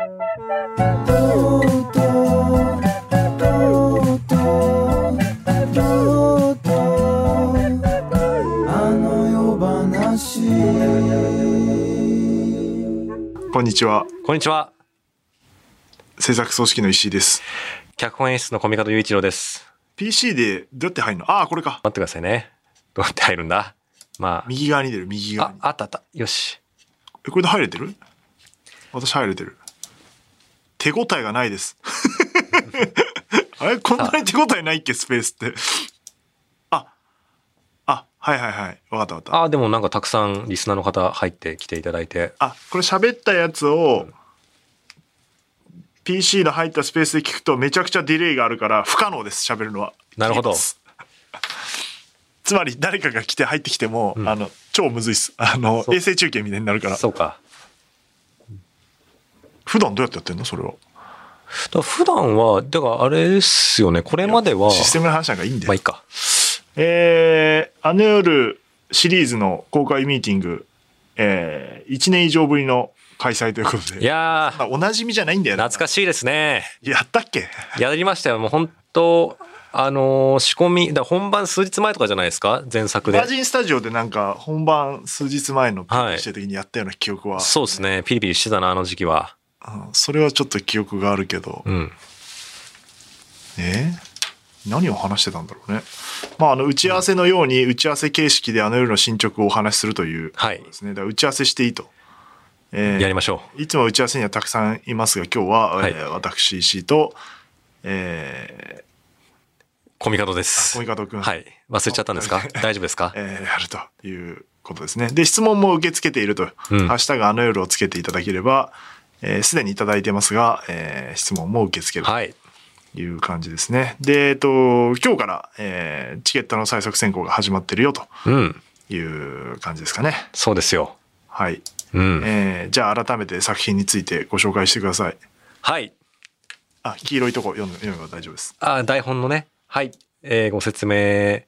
[0.00, 0.06] こ
[13.60, 14.06] んにちは。
[14.24, 14.72] こんにちは。
[16.18, 17.42] 制作組織の石井です。
[17.98, 19.70] 脚本演出の小見方雄一郎です。
[19.96, 21.30] PC でどうやって入るの？
[21.30, 21.82] ああ、これか。
[21.84, 22.50] 待ってくださいね。
[22.94, 23.74] どうやって入るんだ？
[24.18, 25.58] ま右側に出る、右あ、側に。
[25.60, 26.02] ああったあった。
[26.14, 26.58] よし。
[27.28, 27.94] えこれで入れてる？
[28.92, 29.58] 私入れてる。
[30.80, 31.76] 手応えがないです。
[33.60, 33.78] あれ？
[33.78, 34.94] こんなに手応えないっけ？
[34.94, 35.52] スペースって。
[36.70, 36.86] あ、
[37.84, 38.80] あ、はいはいはい。
[38.88, 39.42] わかったわかった。
[39.42, 42.32] あ、でもなんかたくさんリスナーの方入ってきていただいて。
[42.38, 44.08] あ、これ喋ったやつを、
[46.04, 49.92] PC の入ったスペースで聞くとめちゃくちゃディレイがあるから不可能です、喋るのは。
[50.16, 50.54] なるほど
[52.42, 55.34] つまり誰かが来て入ってきても、あの、超むずいっす。
[55.36, 56.96] あの、衛星中継みたいになるから。
[56.96, 57.38] そうか。
[59.70, 60.44] 普段どうやってやってんの？
[60.44, 60.76] それを。
[61.72, 64.02] だ普段は、だからあれですよね。
[64.02, 64.70] これまでは。
[64.70, 65.68] システムの話なんかいいんだよ。
[65.68, 66.02] まあいいか。
[66.76, 68.60] えー、あの夜
[68.90, 70.66] シリーズの公開ミーティング、
[71.16, 74.00] えー、1年以上ぶりの開催ということで。
[74.00, 75.62] いやおなじみじゃないんだよね。
[75.62, 76.64] 懐かしいですね。
[76.82, 77.48] やったっけ？
[77.78, 78.38] やりましたよ。
[78.38, 79.36] もう本当
[79.72, 82.64] あのー仕込み、だ本番数日前とかじゃないですか？
[82.72, 83.26] 前作でバー。
[83.28, 88.02] ジンスタジオでなんか本番数日前のはいしてる時にやったような記憶は、そうですね。
[88.04, 89.36] ピリピリしてたな、あの時期は。
[89.74, 91.92] うんそれはちょっと記憶があるけど、うん。
[93.58, 93.92] え？
[94.66, 95.82] ー何を話してたんだろうね。
[96.38, 100.90] まあ、あの、打ち合わせのように、打ち合わせ形式であの夜の進捗をお話しするというはいですね。
[100.90, 101.90] だから打ち合わせしていいと。
[102.72, 107.14] えーやりましょいつも打ち合わせにはたくさんいますが、今日は、はいえー私、石井と、
[107.82, 108.84] えう。
[109.98, 110.74] コミカドです。
[110.74, 111.44] コミカド君はい。
[111.70, 112.42] 忘れちゃったんですか？
[112.62, 113.12] 大丈夫ですか？
[113.16, 115.08] ー えーやるということですね。
[115.08, 118.90] で、質問も受け付けていると、うんハッシュタグあの夜をつけていただければ、えー
[119.42, 122.34] すでにいただいてますが、えー質問も受け付けるはい。
[122.94, 123.96] という感じですね。
[124.00, 124.48] で、えっと、
[124.96, 128.62] 今日から、えーチケットの最速選考が始まってるよとうん。
[128.88, 130.14] いう感じですかね。
[130.32, 130.96] そうですよ。
[131.28, 131.62] はい。
[131.94, 132.22] うん。
[132.24, 135.16] えーじゃあ改めて作品についてご紹介してください。
[135.62, 135.92] はい。
[136.82, 138.54] あ、黄色いとこ読む読めば大丈夫です。
[138.60, 139.46] あ、台本のね。
[139.66, 139.92] はい。
[140.22, 141.42] えーご説明、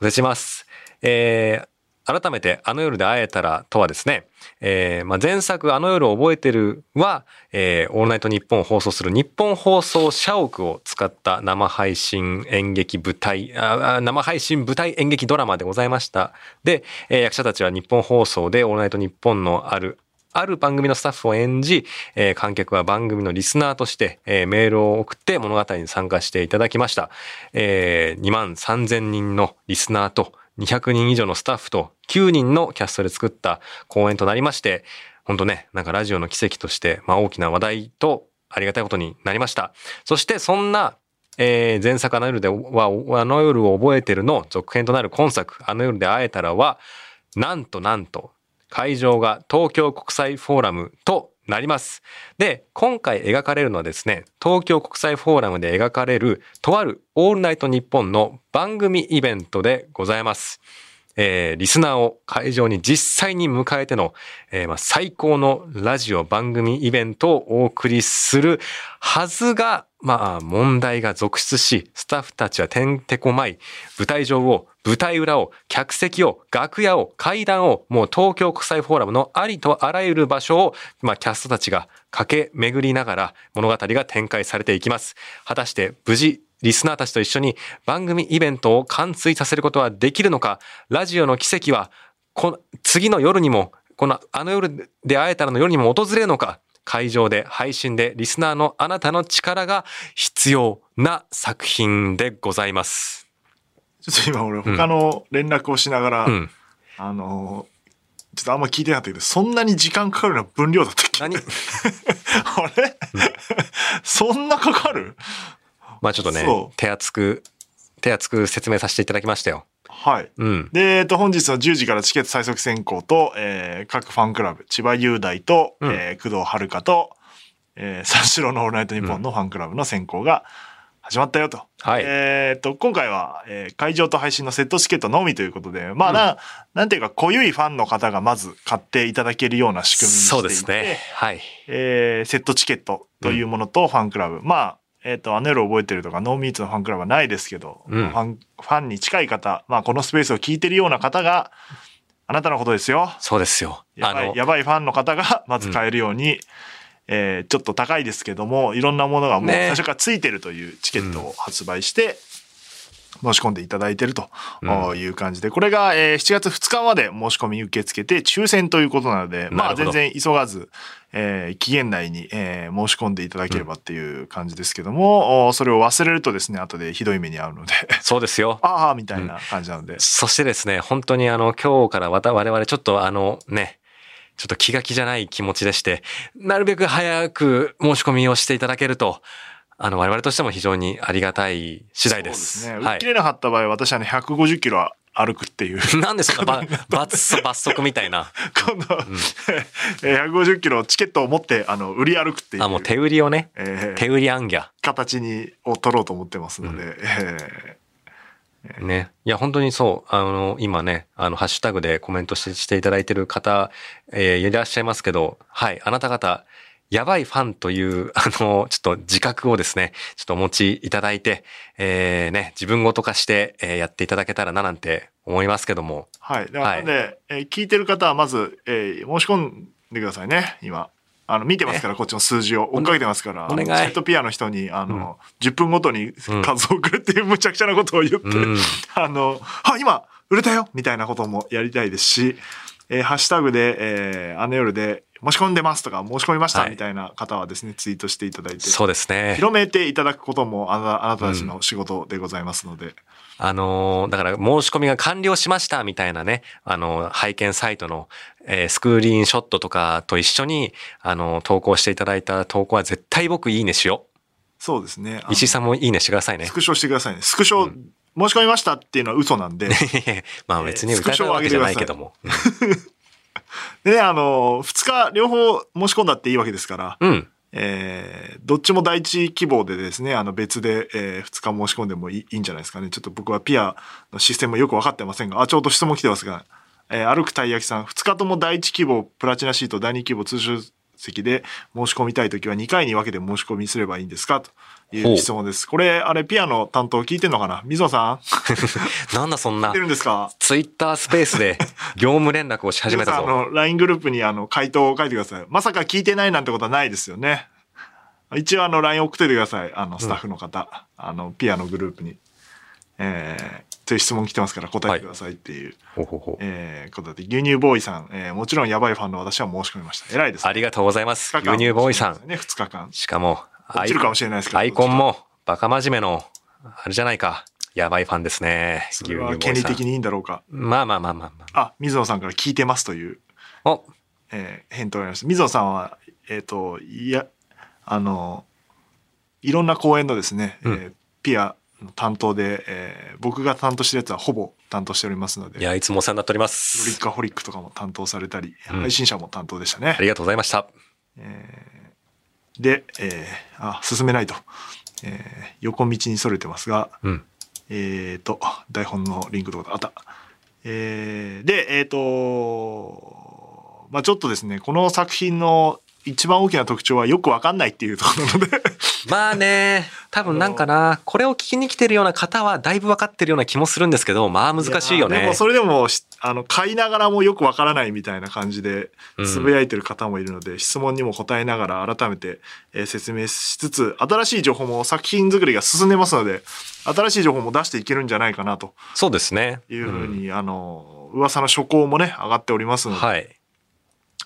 [0.00, 0.66] ご説明します。
[1.02, 1.68] えー
[2.06, 4.26] 改めて、あの夜で会えたらとはですね、
[4.60, 16.32] えーまあ、前作、あの夜覚えてるは、えーオールナイトニッポンを放送する日本放送社屋を使った生配信演劇舞台、生配信舞台演劇ドラマでございました。
[16.62, 19.98] で、えー役者たちは日本放送でオールナイトニッポンのある
[20.36, 21.86] ある番組のスタッフを演じ、
[22.16, 27.08] えー観客は番組のリスナーとして、えーメールを送って物語に参加していただきました。
[27.54, 34.84] えー2万3000人のリスナーと200人以上のスタッフと9人のキャストで作った公演となりまして、
[35.24, 39.72] 本当ね、なんかラジオの奇跡として、まあ大きな話題とありがたいことになりました。
[40.04, 40.96] そしてそんな、
[41.38, 42.86] えー前作あの夜では、
[43.20, 46.78] あの夜を覚えてるの続編となる今作、あの夜で会えたらは、
[47.36, 48.30] なんとなんと、
[48.68, 52.02] 会場が東京国際フォーラムとなります。
[52.38, 60.60] で、今回描かれるのはですね、東京国際フォーラムで描かれるとあるオールナイト日本の番組イベントでございます。
[61.16, 64.14] えーリスナーを会場に実際に迎えての、
[64.50, 68.60] えーまあ、最高のラジオ番組イベントをお送りする
[69.00, 73.58] はずが、まあ、問題が続出し、スタッフたちはてんてこまい、
[73.98, 85.14] 舞台上を、舞台裏を、客席を、楽屋を、階段を、もう東京国際フォーラムのありとあらゆる場所を、まあ、キャストたちが駆け巡りながら物語が展開されていきます。
[85.44, 90.58] 果たして無事、リスナーたちと一緒に番組イベントを完遂させることはできるのか、
[90.88, 91.90] ラジオの奇跡は、
[92.32, 103.28] この次の夜にも、このあの夜で会えたらの夜にも訪れるのか、会場で配信でリスナーのあなたの力が必要な作品でございます。
[104.00, 106.50] ちょっと今俺他の連絡をしながら、うん。
[106.96, 107.74] あのー
[108.36, 111.22] ちょっとあんま聞いてなかったけど、そんなに時間かかるような分量だったっけ？
[111.22, 111.36] 何？
[111.38, 111.40] あ
[112.76, 112.98] れ、
[114.02, 115.16] そんなかかる？
[116.04, 116.44] まあちょっとね
[116.76, 117.42] 手厚く、
[118.02, 119.64] 手厚く説明させていただきましたよ。
[119.88, 120.30] はい。
[120.36, 120.68] うん。
[120.72, 127.16] で、えっと、本日の10時からチケット最速選考と、えー各ファンクラブ、千葉雄大と、うんえー工藤遥と、
[127.76, 130.44] えー三四郎のオールナイトニッポンのファンクラブの選考が
[131.00, 131.62] 始まったよと。
[131.80, 136.36] はいえっと、今回は、えー会場と配信のセットチケットのみということで、まあな、
[136.74, 140.98] なんていうか、濃ゆいファンの方がまず買っていただけるような仕組みにしていてそうですね。
[141.14, 141.40] はい。
[141.68, 144.40] えーセットチケットというものとファンクラブ。
[144.42, 151.52] まあ、えっ、と、アネロ覚えてるとか、ノーミーツのファンクラブはないですけど、うんファン、ファンに近い方、まあ、このスペースを聞いてるような方が、
[152.26, 153.12] あなたのことですよ。
[153.20, 153.84] そうですよ。
[153.96, 156.40] やばい、あの、やばいファンの方が、まず買えるように、
[157.06, 162.16] えーちょっと高いですけども、いろんなものがもうね最初からついてるというチケットを発売して、
[163.22, 164.28] 申し込んでいただいてると
[164.94, 170.68] いう感じで、これが、えー7月2日まで申し込み受け付けて抽選ということなので、まあ全然急がず、
[171.12, 178.58] えー期限内に、えー申し込んでいただければっていう感じですけども、おそれを忘れるとですね、後でひどい目に遭うので、そうですよ。
[178.64, 183.78] ああ、みたいな感じなので、そしてですね、本当にあの、今日からわた我々ちょっとあのね、
[184.36, 186.02] ちょっと気が気じゃない気持ちでして、
[186.34, 189.22] なるべく早く申し込みをしていただけると、
[189.76, 192.62] あの、我々としても非常にありがたい次第です。
[192.62, 192.86] そうですね。
[192.86, 193.06] はい切。
[193.06, 196.00] れなかった場合、私はね、150キロ歩くっていう。
[196.00, 198.32] なんでそんなば罰罰則みたいな。
[198.66, 198.98] 今度、
[200.02, 202.62] えー150キロチケットを持って、あの、売り歩くっていう。
[202.64, 204.68] あ、もう手売りをね、えー手売りアンギャ。
[204.82, 207.36] 形に、を取ろうと思ってますので、え
[208.80, 209.10] ね。
[209.24, 210.14] いや、本当にそう。
[210.14, 213.70] あの、今ね、あの、ハッシュタグでコメントしてしていただいてる方、
[214.12, 216.44] えーいらっしゃいますけど、はい、あなた方、
[216.90, 221.44] やばいファンという、 あの、ちょっと自覚をですね、ちょっとお持ちいただいて、
[221.78, 226.08] えー、ね、自分ごと化して、えーやっていただけたらななんて思いますけども。
[226.28, 226.46] ーはい。
[226.46, 230.88] だからはいで、えー聞いてる方はまず、えー申し込んでくださいね、今。
[231.26, 238.58] あの、見てますから、こっちの数字を追っかけてますから、お願いチケットピアの人に、あの、10分ごとに数を送るっていう無茶苦茶なことを言って、うん。
[238.94, 242.36] あの、あ、今、売れたよみたいなこともやりたいですし、
[242.90, 249.34] えーハッシュタグで、えーあの夜で申し込んでますとか、申し込みましたはいみたいな方はですね、ツイートしていただいて、そうですね。
[249.36, 252.94] 広めていただくこともあなあなたたちの仕事でございますので、
[253.38, 258.08] あのーだから申し込みが完了しましたみたいなね、あのー拝見サイトの、
[258.46, 264.04] えースクリーンショットとかと一緒に、あのー投稿していただいた投稿は絶対僕いいねしよ
[264.58, 265.22] そうですね。
[265.30, 266.52] 石井さんもいいねしてくださいねス。
[266.52, 267.22] クショしてくださいね。
[267.22, 267.70] スクショ、
[268.16, 269.68] 申し込みましたっていうのは嘘なんで、
[270.46, 272.14] まあ別にえースクショを歌えたわけじゃないけども。
[273.84, 277.28] でね、あの、2日両方申し込んだっていいわけですから、うん。
[277.52, 282.90] えーどっちも第一希望でですね、あの別で、え2日申し込んでもいいいいんじゃないですかね。
[282.90, 283.74] ちょっと僕はピア
[284.12, 286.44] のシステムよく分かってませんが、あ、ちょうど質問来てますが、
[286.90, 290.58] えー歩くたい焼きさん、2日とも第一希望、プラチナシート、第二希望、通常
[290.96, 291.42] 席で
[291.74, 294.42] 申し込みたいときは2回に分けて申し込みすればいいんですか？
[294.42, 294.50] と
[295.00, 295.66] いう質問です。
[295.66, 297.62] これ、あれ、ピアの担当聞いてんのかな？
[297.64, 298.20] 水野さん？
[299.16, 300.30] なんだそんな聞いて、るんですか？
[300.38, 301.58] ツイッタースペースで
[301.96, 303.22] 業務連絡をし始めたぞ。
[303.22, 305.44] 皆さんあの、LINE グループにあの、回答を書いてください。
[305.48, 307.48] まさか聞いてないなんてことはないですよね。
[308.34, 309.72] 一応あの、LINE 送っててください。
[309.74, 310.68] あの、スタッフの方。
[310.96, 312.16] あの、ピアのグループに。
[312.96, 320.14] えー、という質問来てますから答えてくださいっていう、ほうほうほうえーことで、牛乳ボーイさん、えーもちろんやばいファンの私は申し込みました。
[320.14, 321.36] 偉いです、ありがとうございます。
[321.36, 322.28] 牛乳ボーイさん。
[322.28, 322.88] ね、2日間。
[322.92, 323.42] しかも、
[323.80, 326.24] 落ちるかもしれないですけどアイコンも、バカ真面目の、
[326.64, 327.44] あれじゃないか。
[327.74, 328.86] やばいファンですね。
[328.92, 329.36] 牛それは。
[329.36, 330.42] 権利的にいいんだろうか。
[330.48, 333.18] まあまあまあまあまあ、水野さんから聞いてますという、
[333.64, 333.70] あ。
[333.72, 333.86] お、
[334.30, 335.26] えー返答がありました。
[335.26, 337.26] 水野さんは、えっ、と、いや、
[337.84, 338.44] あの、
[339.42, 340.92] いろんな公演のですね、えー
[341.22, 347.02] ピアの担当で、えー僕が担当してるやつはほぼ担当しておりますので、いや、いつもお世話になっておりまロリすッ。
[347.02, 350.00] カホリックとかも担当されたり、うん配信者も担当でしたねあ。
[350.02, 350.68] りがとうございました。
[352.58, 354.34] で、えーあ、進めないと。
[355.02, 357.24] えー横道にそれてますが、うん。
[357.70, 358.38] えーと、
[358.70, 359.92] 台本のリンクとかあった。
[360.64, 368.62] えーで、えーと、まあちょっとですね、この作品の一番大きな特徴はよくわかんないっていうところなので、
[369.08, 375.34] まあね、多分なんかな、これを聞きに来てるような方はだいぶ分かってるような気もするんですけど、まあ難しいよねやでも。
[375.34, 382.40] それでもしあの買いながらもよくわからないみたいな感じでうんつぶやいてる方もいるので、質問にも答えながら改めて、
[382.72, 386.42] えー説明しつつ新しい情報も作品作りが進んでますので
[386.84, 389.60] 新しい情報も出していけるんじゃないかなとそうですね。
[389.70, 393.28] いうふううんに、あの噂の初稿もね上がっておりますので、はい。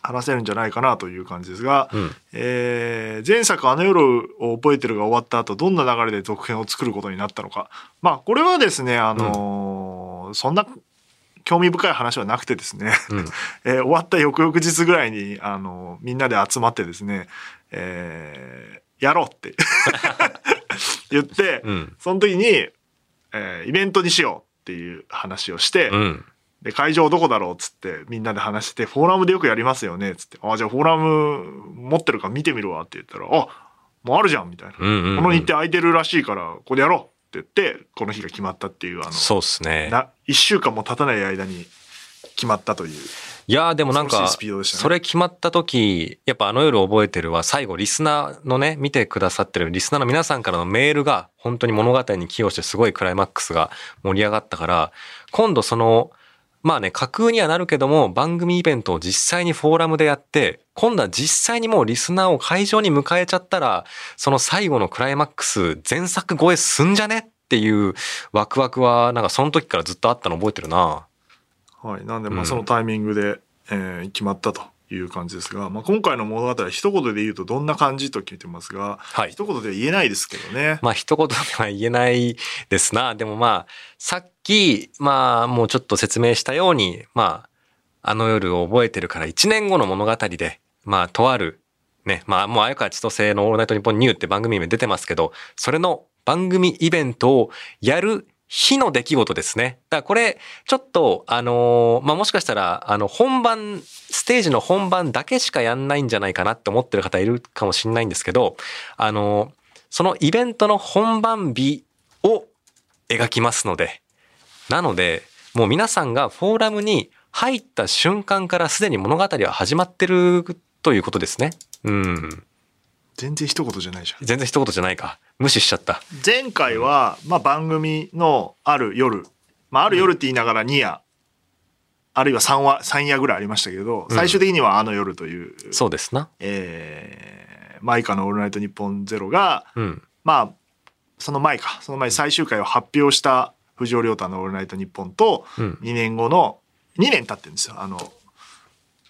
[0.03, 2.15] 話せるんじゃないかなという感じですが、うん。
[2.33, 4.01] えー前作「あの夜
[4.39, 7.69] を覚えてる」が終わった後どんな流れで続編を作ることになったのか
[8.01, 10.67] まあこれはですねあのーそんな
[11.45, 13.25] 興味深い話はなくてですね、うん。
[13.65, 17.27] えー終わった翌々日ぐらいに、あのみんなで集まってですね、
[17.71, 19.55] えーやろうって
[21.11, 21.97] 言って、うん。
[21.99, 26.25] その時に、えーイベントにしようっていう話をして、うん。
[26.63, 33.49] で、会場どこだろうっつってみんなで話してて、フォーラムでよくやりますよねっつって、あ、じゃあフォーラム持ってるから見てみるわって言ったら、あ、
[34.03, 34.75] もうあるじゃんみたいな。
[34.79, 39.89] うんうんうんこの日程空いてるらしいから、ここでやろうって言って、この日が決まったっていう、あの、そうですね。
[39.91, 41.67] な1週間も経たない間に
[42.35, 42.93] 決まったという。
[43.49, 44.29] いやーでもなんか
[44.63, 53.71] それ決まった時やっぱあの夜覚えてるは最後リスナーのね見てくださってるリスナーの皆さんからのメールが本当に物語に寄与してすごいクライマックスが
[54.03, 54.93] 盛り上がったから
[55.33, 56.11] 今度その
[56.69, 63.87] まあね、架空にはなるけども、番組イベントを実際にフォーラムでやって、今度は実際にもうリスナーを会場に迎えちゃったら、
[64.19, 67.19] その最後のクライマックス、前作超えすんじゃね？
[67.27, 67.95] っていう
[68.33, 71.07] ワクワクは、なんかその時からずっとあったの覚えてるな。
[71.83, 72.05] はい。
[72.05, 79.31] なんで、まあ、うんそのタイミングで、えー決まったという感じですが、まあ、今回の物語は一言で言うとどんな感じと聞いてますが、はい。
[79.31, 80.79] 一言では言えないですけどね。
[80.83, 82.37] まあ一言では言えない
[82.69, 83.15] ですな。
[83.15, 83.67] でもまあ、
[83.99, 87.45] さっき、まあもうちょっと説明したように、ま
[88.03, 91.61] あ、あの夜を覚えてるから1年後の物語で、まあとある、
[92.07, 99.79] ね、まあもう綾川千歳のオールナイトニッポンニューって番組名出てますけど、それの番組イベントをやる日の出来事ですね。
[99.91, 108.57] だからこれ、ちょっと、あのーまあ、もしかしたら、あの、本番、ステージの本番だけしかやんないんじゃないかなって思ってる方いるかもしれないんですけど、
[108.97, 109.59] あのー
[109.91, 111.85] そのイベントの本番日
[112.23, 112.45] を
[113.09, 114.03] 描きますので、
[114.69, 115.23] なので、
[115.55, 120.45] もう皆さんがフォーラムに入った瞬間からすでに物語は始まってる
[120.83, 121.51] ということですね。
[121.85, 122.45] うん。
[123.17, 124.27] 全然一言じゃないじゃん。
[124.27, 125.19] 全然一言じゃないか。
[125.39, 126.03] 無視しちゃった。
[126.25, 129.25] 前回は、まあ、番組のある夜、
[129.71, 131.01] まあ、ある夜って言いながら2夜、
[132.13, 136.29] あるいは3話、3夜ぐらいありましたけど、うん最終的にはあの夜という、そうですな。
[136.41, 140.03] えー、マイカのオールナイトニッポンゼロが、うん。
[140.25, 140.51] まあ、
[141.19, 145.79] その前か、その前に最終回を発表した藤尾亮太のオールナイトニッポンと、うん。
[145.83, 146.59] 2年後の、
[146.99, 147.77] 2年経ってるんですよ。
[147.79, 148.13] あの、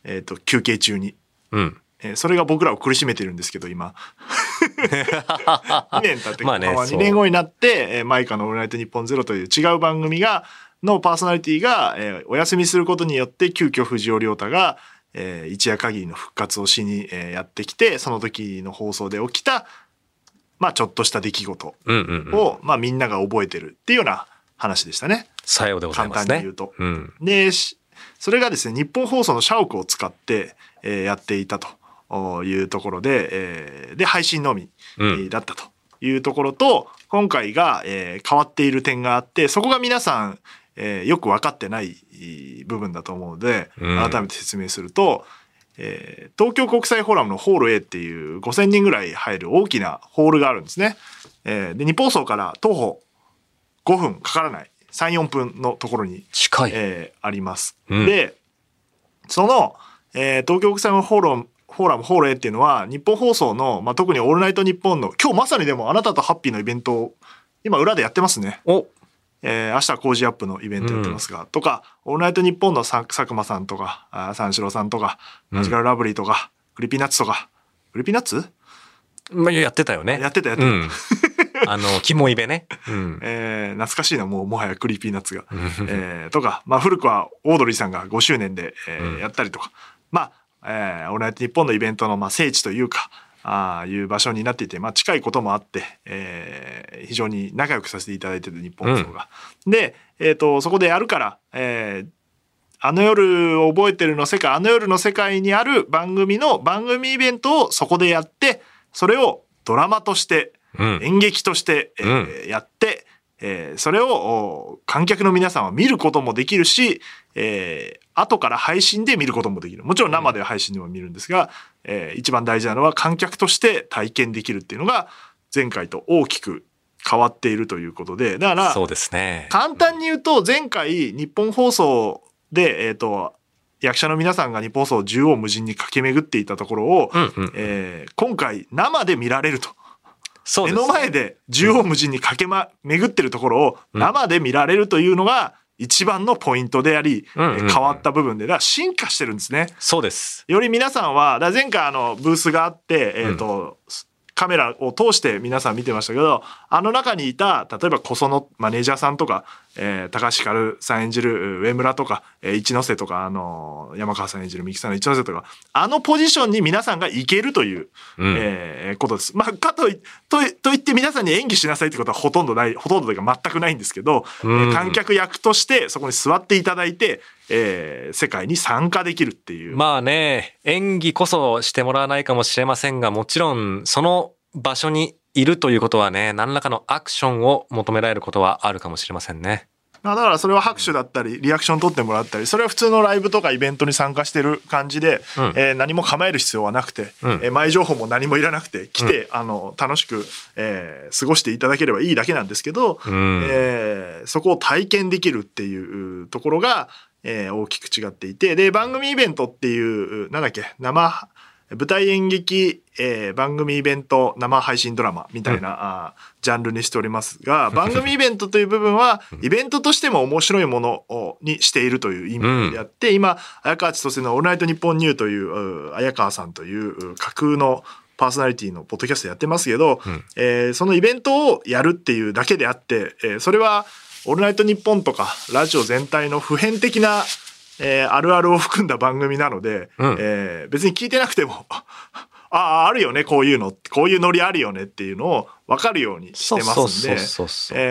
[0.05, 1.15] えっ、と、休憩中に。
[1.53, 1.81] うん。
[2.01, 3.95] えーそれが僕らを苦しめてるんですけど、今。
[4.79, 10.45] 2年経って、まあね2そう年後になって、えーマイカのオールナイトニッポンゼロという違う番組が、
[10.83, 14.79] のパーソナリティが、えーお休みすることによって、急遽藤尾亮太が、
[15.15, 19.67] えー一夜限りの復活をしに、えーやってきて、その時の放送で起きた、
[20.59, 22.35] まあ、ちょっとした出来事うんうんうん。
[22.35, 24.27] を、まあ、みんなが覚えてるっていうような
[24.57, 25.29] 話でしたね。
[25.45, 26.27] さようでございますね。
[26.27, 27.13] 簡単に言うとうん。
[27.21, 27.79] で、し
[28.19, 31.78] それがですね、日本放送の社屋を使って、えーやっていたとお
[32.45, 34.71] いうところで、えーで、配信のみ、
[35.31, 35.65] だったと
[36.01, 40.39] いうところと、今回が、えー変わっている点があって、そこが皆さん、
[40.77, 45.25] えーよく分かってないい部分だと思うので、うん改めて説明すると、
[45.77, 50.97] えー東京国際フォーラムのホール A っていう5000人ぐらい入る大きなホールがあるんですね。
[51.45, 53.03] えーで、日本放送から徒歩
[53.85, 56.71] 5分かからない、3、4分のところに近い。
[56.75, 57.77] えーあります。
[57.89, 58.37] うんで、
[59.29, 59.77] その、
[60.15, 67.15] えー東京国際フォーラム、フォーラムホール A っていうのは、ニッポン放送の、まあ、特にオールナイトニッポンの、今日まさにでもあなたとハッピーのイベントを、
[67.63, 68.61] 今裏でやってますね。
[68.65, 68.87] お
[69.43, 75.19] えー明日は Cozy Up のイベントやってますが、とか、オールナイトニッポンのさ佐久間さんとか、あー三四郎さんとか、
[75.51, 77.49] マヂカルラブリーとか、 Creepy Nuts とか、
[77.93, 78.45] Creepy Nuts？
[79.31, 80.19] まあ、やってたよね。
[80.21, 80.69] やってたやってた。
[80.69, 80.89] うん。
[81.69, 82.67] あの、キモイベね。
[82.89, 83.19] うん。
[83.23, 85.45] えー懐かしいな、もうもはや Creepy Nuts が。
[85.87, 89.71] えーとか、まあ、古くはオードリーさんが5周年で、えーうんやったりとか、
[90.11, 90.33] まあ、
[90.65, 93.11] えー、オールナイトニッポンのイベントの、まあ、聖地というか、
[93.43, 99.29] ああいう場所になっていて、まあ、近いこともあって、えー非常に仲良くさせていただいてるニッポン放送が。
[99.67, 102.09] で、えっ、と、そこでやるから、えー
[102.81, 108.63] あの夜を覚えてるの世界、あの夜の世界にある番組の番組イベントをそこでやって、
[108.93, 111.01] それをドラマとして、うん。
[111.03, 113.07] 演劇として、えーやって、
[113.41, 117.01] えーそれをお観客の皆さんは見ることもできるし、
[117.35, 119.85] えー後から配信で見ることもできる。
[119.85, 121.51] もちろん生では配信でも見るんですが、
[121.85, 125.09] えー一番大事なのは観客として体験できるっていうのが
[125.55, 126.65] 前回と大きく
[127.09, 129.47] 変わっているということで、だから、そうですね。
[129.51, 133.35] 簡単に言うと前回日本放送で、えっ、と、
[133.81, 137.53] 役者の皆さんが日本放送を縦横無尽に駆け巡っていたところを、うんうん。
[137.55, 139.71] えー今回生で見られると。
[140.65, 149.69] 目の前で縦横無尽に駆けま、巡ってるところをうん生で見られるというのが一番のポイントであり、うんうんうんえ変わった部分で、だから進化してるんですね。
[149.79, 150.45] そうです。
[150.49, 153.79] より皆さんは、だ前回あのブースがあって、えっ、と、
[154.39, 159.45] カメラを通して皆さん見てましたけど、あの中にいた、例えば小園マネージャーさんとか、
[159.77, 165.43] えー高橋ひかるさん演じる上村とか、えー一ノ瀬とか、あの山川さん演じる三木さんの一ノ瀬とか、
[165.73, 169.37] あのポジションに皆さんが行けるという、うんえーことです。
[169.37, 179.77] まあ、かといといと言って皆さんに演技しなさいってことはほとんどない、ほとんどというか全くないんですけど、うんえー観客役としてそこに座っていただいて、えー世界に参加できるっていう。
[179.77, 189.69] まあね、演技こそしてもらわないかもしれませんが、もちろんその場所にいるということはね、何らかのアクションを求められることはあるかもしれませんね。
[190.03, 200.25] まあだからそれは拍手だったりリアクション取ってもらったりそれは普通のライブとかイベントに参加してる感じで、うんえー何も構える必要はなくて、うんえー前情報も何もいらなくて来て、あの楽しく、
[200.57, 203.49] えー過ごしていただければいいだけなんですけど、うん。
[203.51, 206.89] えーそこを体験できるっていうところが、
[207.23, 211.29] えー大きく違っていて、で、番組イベントっていう、なんだっけ、生、
[211.71, 227.85] 舞台演劇、えー番組イベント、生配信ドラマみたいな、あージャンルにしておりますが、 番組イベントという部分は、イベントとしても面白いものをにしているという意味であって、今、綾川千歳のオールナイトニッポンニューという、う綾川さんというう架空の
[228.17, 230.01] パーソナリティのポッドキャストやってますけど、
[230.37, 233.85] えーそのイベントをやるっていうだけであって、えーそれは、
[234.27, 237.25] オールナイトニッポンとかラジオ全体の普遍的な、
[237.81, 240.17] えーあるあるを含んだ番組なので、うん。
[240.19, 241.85] えー別に聞いてなくても あ
[242.51, 243.73] ああるよねこういうの。
[243.91, 247.19] こういうノリあるよねっていうのを分かるようにしてますんで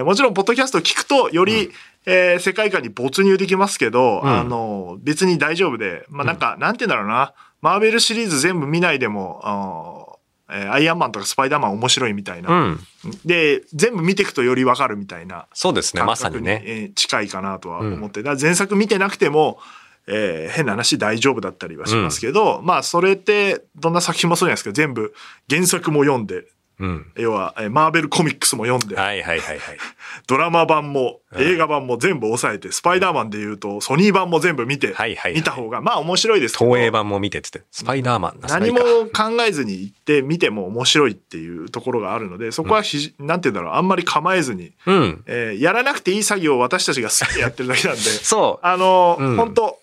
[0.03, 1.72] もちろんポッドキャストを聞くとより、
[2.05, 4.29] えー世界観に没入できますけど、うん。
[4.29, 7.34] あの別に大丈夫でまあなんか、なんて言うんだろうな。
[7.62, 10.07] マーベルシリーズ全部見ないでも
[10.50, 12.80] えーアイアンマンとかスパイダーマン面白いみたいな、うん。
[13.25, 16.63] で全部見ていくとより分かるみたいなそうですね、まさにね。
[16.66, 19.60] えー近いかなとは思って、だから前作見てなくても、
[20.08, 25.13] えー変な話大丈夫だったりはしますけど、まあそれってどんな作品もそうじゃないですか全部
[25.50, 26.46] 原作も読んで
[26.79, 27.12] うん。
[27.15, 29.77] 要は、えーマーベルコミックスも読んで、はいはいはいはい。
[30.27, 31.41] ドラマ版もうん。
[31.41, 35.34] 映画版も全部抑えて、スパイダーマンでいうとソニー版も全部見て、はいはいはい。
[35.36, 36.72] 見た方がまあ面白いですけど。
[36.72, 45.24] 東映版も見てってスパイダーマンな何も考えずに行って見ても面白いっていうところがあるのでそこはひじ、なんて言うんだろうあんまり構えずに、うん。
[45.25, 48.01] えーやらなくていい作業を私たちが好きでやってるだけなんで。
[48.24, 49.36] そあの、うん。
[49.36, 49.79] 本当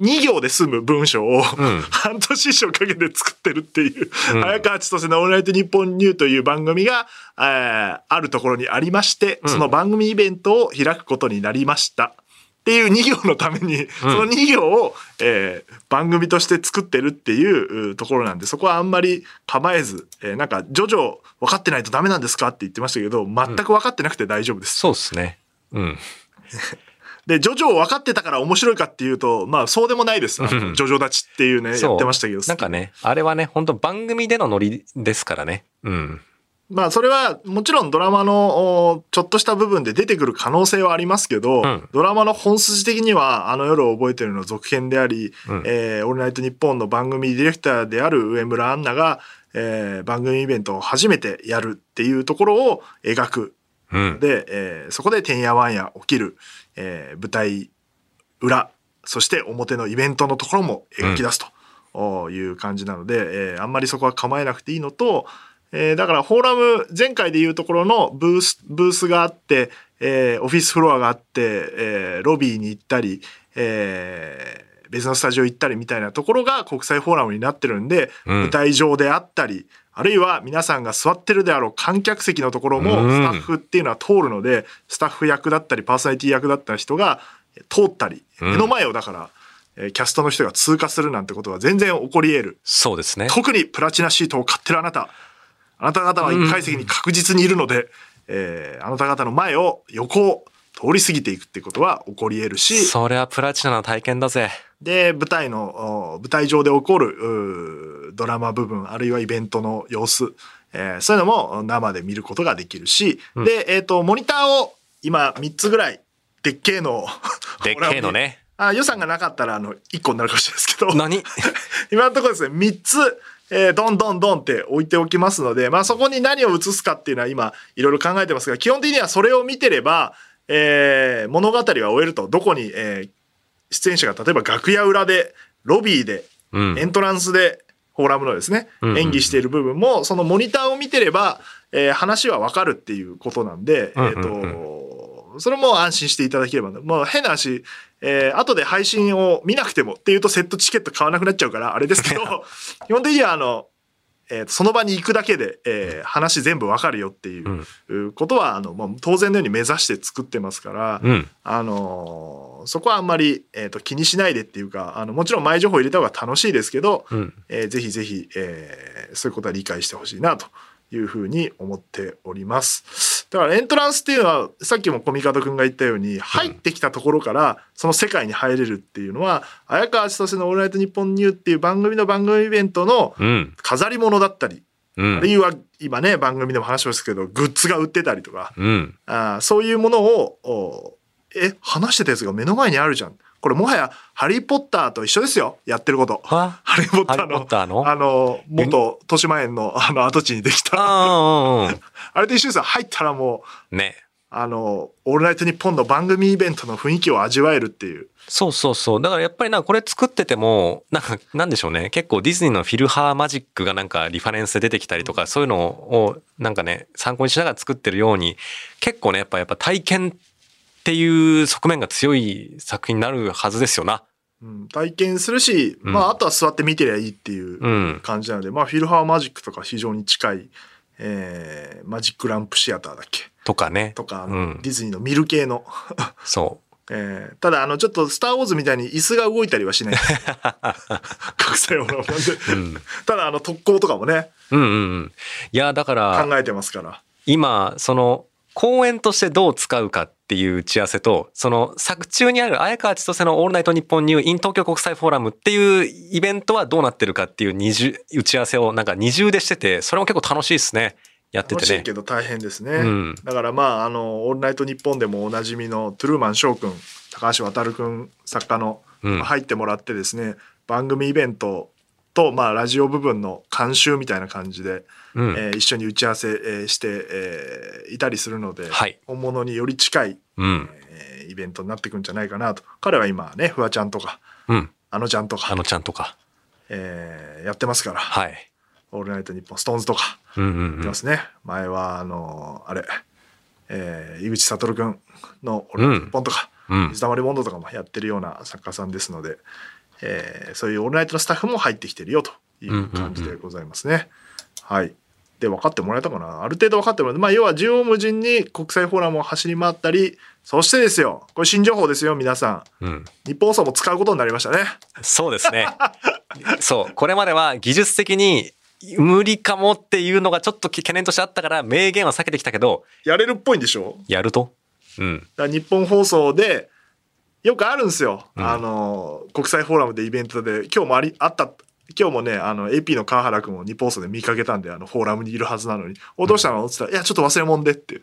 [0.00, 1.44] 2行で済む文章を、ん
[1.90, 7.06] 半年以上かけて作ってるっていう、うん早川千歳のオールナイトニッポンニューという番組が、
[7.38, 12.14] えーあるところにありまして、うんその番組イベントを開くことになりました。
[12.60, 24.66] っていう2行のために、その2行を、えー番組として作ってるっていううところなんで、そこはあんまり構えず、えーなんか、ジョジョ分かってないとダメなんですかって言ってましたけど、全く分かってなくて大丈夫でう。
[24.66, 24.78] す。
[24.78, 25.38] そうですね。
[25.72, 25.98] うん。
[27.28, 30.36] で、ジョジョを分かってたから面白いかっていうと、まあそうでもないです。
[30.38, 32.40] ジョジョ立ちっていうね、やってましたけど。
[32.48, 35.66] なんかね、あれはね、本当番組でのノリですからね。
[35.84, 36.20] うん。
[36.70, 49.20] まあそれはもちろんドラマのおちょっとした部分で出てくる可能性はありますけど、うんドラマの本筋的にはあの夜を覚えてるの続編であり、うんえーオールナイトニッポンの番組ディレクターである上村アンナが、
[49.54, 53.54] えー番組イベントを初めてやるっていうところを描く
[53.92, 54.20] うん。
[54.20, 56.36] で、えーそこでてんやわんや起きる、
[56.76, 57.70] えー舞台
[58.40, 58.70] 裏
[59.04, 61.46] そして表のイベントのところも描き出すと
[61.94, 65.26] おいう感じなので、えーあんまりそこは構えなくていいのと、
[65.72, 69.70] えーだからフォーラム前回でいうところのブースブースがあって、
[70.00, 71.22] えーオフィスフロアがあって、
[71.76, 73.20] えーロビーに行ったり、
[73.72, 79.66] えー別のスタジオ行ったりみたいなところが国際フォーラムになってるんで、うん舞台上であったり
[79.98, 87.18] あるいは皆さんが座ってるであろう観客席のところもうんスタッフっていうのは通るので、スタッフ役だったりパーソナリティ役だった人が
[87.56, 89.30] え通ったり、うん目の前をだから、
[89.74, 92.58] えーキャストの人が通過するなんてことは全然起こり得る。
[92.62, 93.26] そうですね。
[93.28, 95.08] 特にプラチナシートを買ってるあなた、
[95.78, 97.88] あなた方は1階席に確実にいるので、
[98.28, 100.44] えーあなた方の前を横を
[100.78, 104.50] 通り過ぎていくってことは起こり得るし、それはプラチナの体験だぜ。
[104.80, 110.32] で、舞台の、お舞台上で起こるドラマ部分、あるいはイベントの様子、
[110.72, 116.00] えーそういうのも生で見ることができるし、うんで、えっ、と、モニターを今3つぐらい、
[116.44, 117.06] でっけえのを
[117.64, 118.44] でっけえのね。
[118.56, 121.22] あ予算がなかったらあの1個になるかもしれないですけど何？
[121.92, 130.14] 今のところですね3つ、えーどんどんどんって置いておきますので、まあ、そこに何を映すかっていうのは今いろいろ考えてますが基本的にはそれを見てれば、
[130.48, 133.10] えー物語は終えるとどこに、えー
[133.70, 136.84] 出演者が例えば楽屋裏でロビーでうんエ。
[136.84, 137.62] ントランスで
[137.94, 141.40] フォーラムのですね、うんうんうん演技している部分もそのモニターを見てれば、
[141.72, 147.62] えー話はわかるっていうことなんで、うんうんうんえー、とそれも安心していただければまあ変な話、
[148.00, 152.22] えー後で配信を見なくてもっていうとセットチケット買わなくなっちゃうからあれですけど
[152.86, 153.66] 基本的にはあの、
[154.30, 161.28] えーとその場に行くだけで、えー話全部わかるよっていううことはあの、まあ、当然のように目指して作ってますから、うん。
[161.44, 167.34] あのーそこはあんまり、えー、と気にしないでっていうかあのもちろん前情報入れた方が楽しいですけど、うん。
[167.48, 170.46] えーぜひぜひ、えーそういうことは理解してほしいなと
[170.90, 173.26] いうふうに思っております。
[173.30, 183.54] だからエントランスっていうのはさっきもコミカドくんが言ったように入ってきたところからその世界に入れるっていうのは綾川千歳の「オールナイトニッポンニュー」っていう番組の番組イベントのうん。
[183.60, 184.62] 飾り物だったり、
[184.96, 185.28] うんある。
[185.28, 188.98] いは今ね番組でも話しましたけどグッズが売ってたりとかうん。
[189.04, 190.98] あーそういうものをお
[191.36, 196.20] え話してたやつが目の前にあるじゃんこれもはや「ハリー・ポッター」と一緒ですよやってること。
[196.24, 196.60] は？
[196.64, 197.04] ハリー・ポッ
[197.46, 201.68] ターのあの元豊島園のあの跡地にできたあ
[202.14, 203.78] あれと一緒ですよ入ったらもうん。
[203.78, 203.96] ね。
[204.30, 208.08] あの、オールナイトニッポンの番組イベントの雰囲気を味わえるっていう。
[208.28, 209.00] そうそうそう。
[209.00, 211.88] だからやっぱりなこれ作ってても、なんか、なんでしょうね。
[211.88, 218.36] 結構ディズニーのフィルハーマジックがなんかリファレンスで出てきたりとか、そういうのをなんかね、参考にしながら作ってるように、
[218.80, 220.18] 結構ね、やっぱやっぱ体験
[220.88, 224.04] っていう側面が強い作品になるはずですよな。
[224.40, 228.00] うん、体験するし、うんまあ、あとは座って見てりゃいいっていううん。
[228.02, 230.48] 感じなので、まあ、フィルハーマジックとか非常に近い、
[230.98, 233.24] えーマジックランプシアターだっけ？
[233.44, 233.92] とかね。
[233.96, 235.66] とか、うんディズニーの見る系の。
[236.24, 239.94] そ えーただ、あの、ちょっと、スター・ウォーズみたいに椅子が動いたりはしない。
[241.36, 242.12] 国際オーラなんで。
[242.54, 242.56] う。
[242.56, 242.82] うん。
[243.04, 245.12] ただ、あの、特攻とかもね、うんうんうん。
[245.52, 247.02] いや、だから、考えてますから。
[247.26, 248.24] 今、その、
[248.54, 260.96] 公演としてどう使うかっていう打ち合わせと、その作中にある綾川千歳のオールナイトニッポンニュー in 東京国際フォーラムっていうイベントはどうなってるかっていう二重、打ち合わせをなんか二重でしてて、それも結構楽しいですね。
[261.32, 261.60] やっててね。
[261.60, 262.72] 楽しいけど大変ですね。
[262.72, 266.72] うんだからまあ、あの、オールナイトニッポンでもおなじみのトゥルーマン翔くん、
[267.10, 269.22] 高橋渡くん作家のうん。
[269.22, 270.34] 入ってもらってですね、
[270.66, 271.70] 番組イベント
[272.14, 275.30] と、まあ、ラジオ部分の監修みたいな感じで、うん。
[275.36, 280.68] えー一緒に打ち合わせ、えーして、えーいたりするので、はい本物により近い、うん。
[280.90, 282.62] えーイベントになってくんじゃないかなと。
[282.80, 284.18] 彼は今ね、フワちゃんとか、
[284.48, 284.70] うん。
[284.90, 286.16] あのちゃんとか、あのちゃんとか。
[286.68, 288.50] えーやってますから、はい。
[288.92, 290.94] オールナイトニッポン、 SixTONES とか、うんうんうんやってま。
[290.94, 291.20] すね。
[291.44, 292.84] 前は、あのあれ、
[293.68, 294.98] えー井口理くん
[295.42, 299.38] のオールナイトニッポンとか、うん水溜りボンドとかもやってるような作家さんですので、
[300.02, 302.30] えーそういうオールナイトのスタッフも入ってきてるよと
[302.62, 304.08] いう感じでございますね。
[304.68, 304.92] はい。
[305.40, 306.42] で、分かってもらえたかな？
[306.42, 307.20] ある程度分かってもらえた。
[307.20, 312.84] まあ、要は縦横無尽に国際フォーラムを走り回ったり、そしてですよ、これ新情報ですよ、皆さん。
[312.84, 313.04] うん。
[313.24, 314.64] ニッポン放送も使うことになりましたね。
[315.00, 315.68] そうですね。
[316.60, 316.92] そう。
[316.94, 318.50] これまでは技術的に
[318.98, 323.98] 無理かもっていうのがちょっと懸念としてあったから、明言は避けてきたけど、やれるっぽいんでしょ？
[324.08, 324.52] やると
[324.98, 325.26] うん。
[325.36, 326.68] だ日本放送で
[327.44, 331.48] よくあるんですよ、うんあの国際フォーラムでイベントで今日もありあった
[331.96, 338.00] 今日もねあの AP の川原君を日本放送で見かけたんであのフォーラムにいるはずなのに「おどうしたの?」って言ったら「いやちょっと忘れ物で」って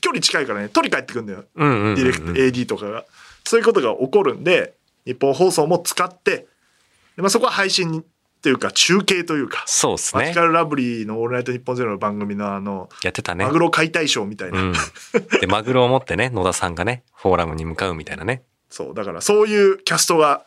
[0.00, 1.44] 距離近いからね取り帰ってくんだよ。
[1.54, 3.04] ディレクト AD とかが
[3.44, 6.46] そういうことが起こるんで日本放送も使って
[7.16, 8.04] で、まあ、そこは配信
[8.40, 10.44] というか中継というかそうですねマジカ。
[10.44, 13.44] ルラブリーの「オールナイトニッポンゼロの番組のあのやってたね。
[13.44, 14.72] マグロ解体ショーみたいな、うん。
[15.40, 18.42] で、マグロを持ってね、野田さんがね、フォーラムに向かうみたいなね。
[18.68, 20.44] そう、だからそういうキャストが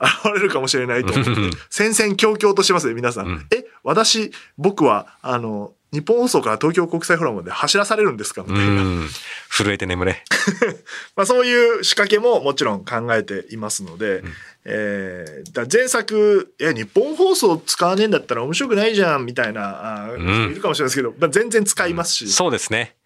[0.00, 3.26] 現れるかもしれないと思ってうん、戦々恐々としてますね、皆さん。
[3.26, 8.42] うんえ、私、僕は、あの、日本放送から東京国際フォーラムまで走らされるんですか？
[8.46, 8.82] みうたいな。
[8.82, 9.08] ん。
[9.48, 10.22] 震えて眠れ。
[11.16, 14.22] まあそういう仕掛けももちろん考えていますので、
[14.64, 22.32] えーだ前作、え、日本放送使わねえんだったら面白くないじゃん、みたいな、あいるかもしれないですけど、まあ、全然使いますし。
[22.32, 22.96] そうですね。